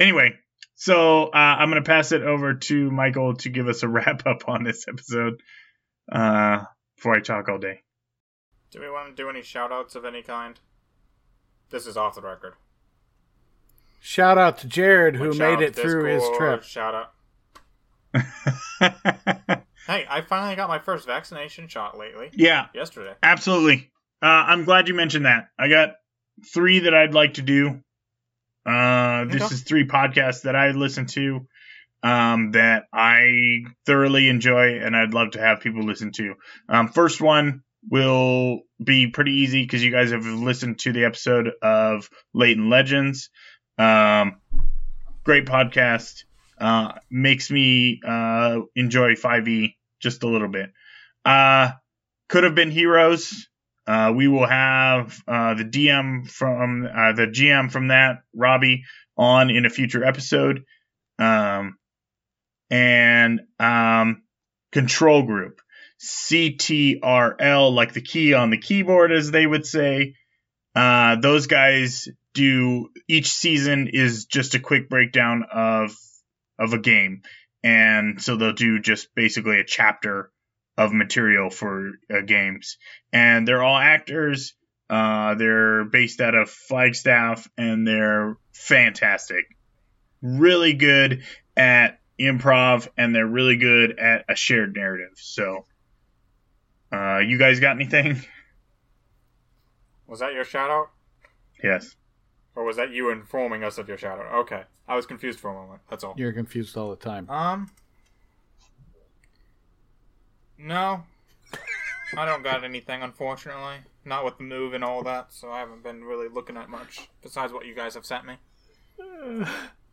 [0.00, 0.34] anyway,
[0.74, 4.26] so uh, I'm going to pass it over to Michael to give us a wrap
[4.26, 5.40] up on this episode
[6.10, 6.64] uh,
[6.96, 7.82] before I talk all day.
[8.70, 10.58] Do we want to do any shout outs of any kind?
[11.70, 12.54] This is off the record.
[14.00, 16.64] Shout out to Jared who made it to through his trip.
[16.64, 17.12] Shout
[18.14, 19.61] out.
[19.86, 22.30] Hey, I finally got my first vaccination shot lately.
[22.32, 23.14] yeah, Yesterday.
[23.22, 23.90] absolutely.
[24.22, 25.48] Uh, I'm glad you mentioned that.
[25.58, 25.94] I got
[26.54, 27.80] three that I'd like to do.
[28.64, 29.54] Uh, this Okay.
[29.54, 31.46] is three podcasts that I listen to
[32.04, 36.34] um, that I thoroughly enjoy and I'd love to have people listen to.
[36.68, 41.50] Um, first one will be pretty easy because you guys have listened to the episode
[41.60, 43.30] of Leighton Legends.
[43.78, 44.36] Um,
[45.24, 46.22] great podcast.
[46.62, 50.72] Uh, makes me uh, enjoy 5e just a little bit.
[51.24, 51.72] Uh,
[52.28, 53.48] could have been Heroes.
[53.84, 58.84] Uh, we will have uh, the DM from uh, the GM from that, Robbie,
[59.16, 60.64] on in a future episode.
[61.18, 61.78] Um,
[62.70, 64.22] and um,
[64.70, 65.60] Control Group,
[66.00, 70.14] CTRL, like the key on the keyboard, as they would say.
[70.76, 75.94] Uh, those guys do each season is just a quick breakdown of
[76.62, 77.22] of a game,
[77.62, 80.30] and so they'll do just basically a chapter
[80.78, 82.78] of material for uh, games,
[83.12, 84.54] and they're all actors.
[84.88, 89.44] Uh, they're based out of Flagstaff, and they're fantastic.
[90.20, 91.22] Really good
[91.56, 95.12] at improv, and they're really good at a shared narrative.
[95.16, 95.66] So,
[96.92, 98.22] uh, you guys got anything?
[100.06, 100.90] Was that your shout out?
[101.62, 101.96] Yes.
[102.54, 104.32] Or was that you informing us of your shout out?
[104.40, 104.64] Okay.
[104.86, 105.80] I was confused for a moment.
[105.88, 106.14] That's all.
[106.16, 107.28] You're confused all the time.
[107.30, 107.70] Um.
[110.58, 111.02] No.
[112.16, 113.76] I don't got anything, unfortunately.
[114.04, 117.08] Not with the move and all that, so I haven't been really looking at much
[117.22, 118.34] besides what you guys have sent me.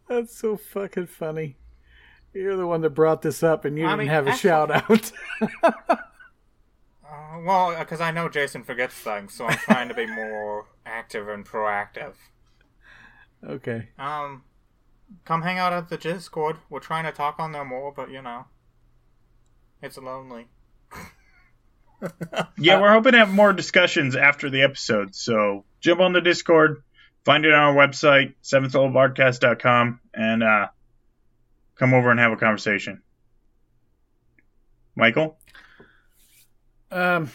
[0.09, 1.55] That's so fucking funny.
[2.33, 4.49] You're the one that brought this up, and you I didn't mean, have a actually-
[4.49, 5.11] shout out.
[7.11, 11.27] Uh, well, because I know Jason forgets things, so I'm trying to be more active
[11.27, 12.13] and proactive.
[13.43, 13.89] Okay.
[13.97, 14.43] Um,
[15.25, 16.57] come hang out at the Discord.
[16.69, 18.45] We're trying to talk on there more, but you know,
[19.81, 20.47] it's lonely.
[22.57, 25.15] Yeah, we're hoping to have more discussions after the episode.
[25.15, 26.83] So jump on the Discord,
[27.25, 30.67] find it on our website, seventhlevelbardcast.com, and uh,
[31.75, 33.01] come over and have a conversation.
[34.95, 35.37] Michael?
[36.91, 37.29] Um,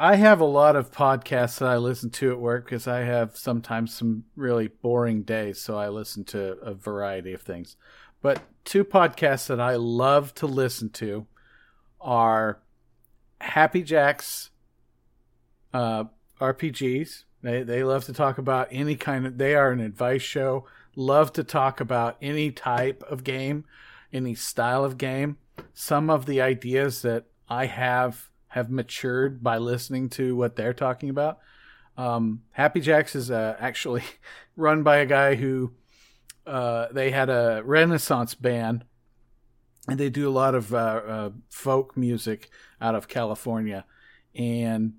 [0.00, 3.36] I have a lot of podcasts that I listen to at work because I have
[3.36, 7.76] sometimes some really boring days, so I listen to a variety of things.
[8.22, 11.26] But two podcasts that I love to listen to
[12.00, 12.60] are
[13.40, 14.50] Happy Jacks
[15.74, 16.04] uh,
[16.40, 17.24] RPGs.
[17.42, 19.38] They they love to talk about any kind of.
[19.38, 20.64] They are an advice show.
[20.94, 23.64] Love to talk about any type of game,
[24.12, 25.38] any style of game.
[25.72, 31.10] Some of the ideas that I have have matured by listening to what they're talking
[31.10, 31.38] about.
[31.96, 34.02] Um, Happy Jacks is uh, actually
[34.56, 35.72] run by a guy who
[36.46, 38.84] uh, they had a Renaissance band,
[39.86, 43.84] and they do a lot of uh, uh, folk music out of California.
[44.34, 44.94] And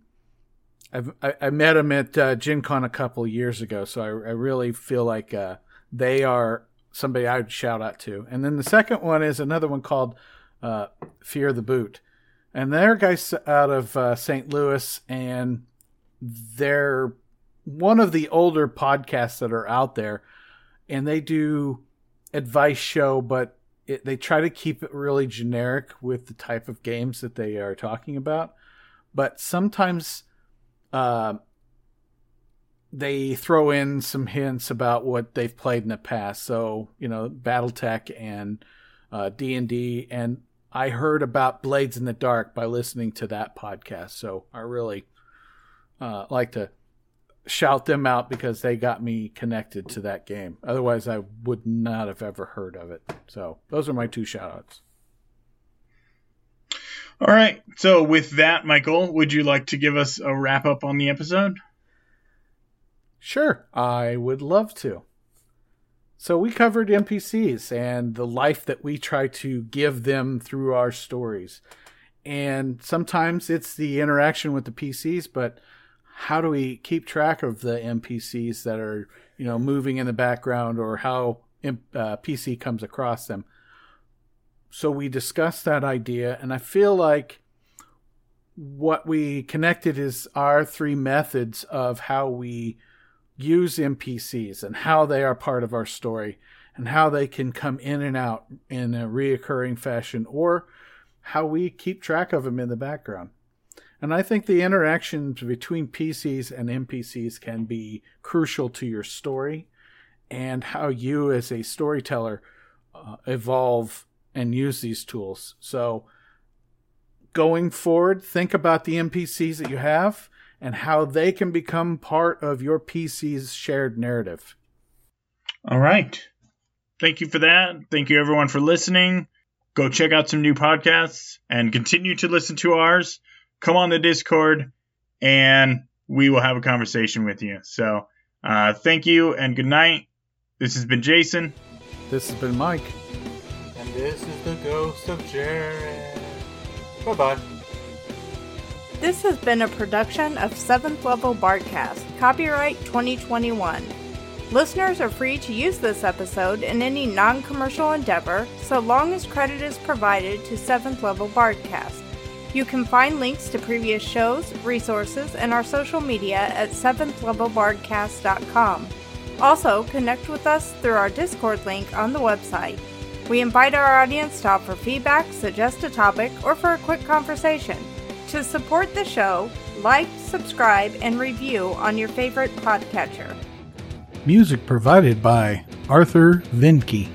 [0.92, 4.08] I've, I, I met him at uh, Gen Con a couple years ago, so I,
[4.08, 5.58] I really feel like uh,
[5.92, 8.28] they are somebody I would shout out to.
[8.30, 10.16] And then the second one is another one called
[10.62, 10.88] uh,
[11.24, 12.02] Fear the Boot.
[12.54, 14.52] And they're guys out of uh, St.
[14.52, 15.66] Louis, and
[16.22, 17.14] they're
[17.64, 20.24] one of the older podcasts that are out there.
[20.88, 21.84] And they do
[22.34, 26.84] advice show, but it, they try to keep it really generic with the type of
[26.84, 28.56] games that they are talking about.
[29.14, 30.24] But sometimes
[30.92, 31.36] uh,
[32.92, 36.44] they throw in some hints about what they've played in the past.
[36.44, 38.64] So you know, BattleTech and
[39.12, 40.42] uh, D and D, and
[40.72, 44.12] I heard about Blades in the Dark by listening to that podcast.
[44.12, 45.06] So I really
[46.00, 46.70] uh, like to
[47.48, 50.58] shout them out because they got me connected to that game.
[50.64, 53.02] Otherwise, I would not have ever heard of it.
[53.28, 54.82] So those are my two shout outs.
[57.22, 57.62] All right.
[57.76, 61.10] So, with that, Michael, would you like to give us a wrap up on the
[61.10, 61.58] episode?
[63.20, 65.04] Sure, I would love to.
[66.22, 70.92] So we covered NPCs and the life that we try to give them through our
[70.92, 71.62] stories.
[72.26, 75.62] And sometimes it's the interaction with the PCs, but
[76.16, 79.08] how do we keep track of the NPCs that are,
[79.38, 83.46] you know, moving in the background or how uh, PC comes across them?
[84.70, 87.40] So we discussed that idea, and I feel like
[88.56, 92.78] what we connected is our three methods of how we
[93.40, 96.38] use NPCs and how they are part of our story
[96.76, 100.68] and how they can come in and out in a reoccurring fashion or
[101.22, 103.30] how we keep track of them in the background.
[104.02, 109.68] And I think the interactions between PCs and NPCs can be crucial to your story
[110.32, 112.42] and how you, as a storyteller,
[112.96, 115.56] uh, evolve and use these tools.
[115.60, 116.06] So,
[117.34, 120.30] going forward, think about the NPCs that you have
[120.62, 124.56] and how they can become part of your PC's shared narrative.
[125.68, 126.22] All right.
[127.00, 127.76] Thank you for that.
[127.92, 129.28] Thank you, everyone, for listening.
[129.74, 133.20] Go check out some new podcasts and continue to listen to ours.
[133.62, 134.72] Come on the Discord,
[135.22, 137.60] and we will have a conversation with you.
[137.64, 138.08] So,
[138.44, 140.08] uh, thank you and good night.
[140.60, 141.54] This has been Jason.
[142.10, 142.84] This has been Mike.
[143.78, 146.20] And this is the ghost of Jared.
[147.06, 147.59] Bye bye.
[149.00, 153.82] This has been a production of 7th Level Bardcast, copyright 2021.
[154.52, 159.26] Listeners are free to use this episode in any non commercial endeavor so long as
[159.26, 162.02] credit is provided to 7th Level Bardcast.
[162.54, 168.88] You can find links to previous shows, resources, and our social media at 7thlevelbardcast.com.
[169.40, 172.78] Also, connect with us through our Discord link on the website.
[173.30, 177.78] We invite our audience to offer feedback, suggest a topic, or for a quick conversation.
[178.30, 179.50] To support the show,
[179.82, 183.36] like, subscribe, and review on your favorite podcatcher.
[184.24, 187.10] Music provided by Arthur Vinke.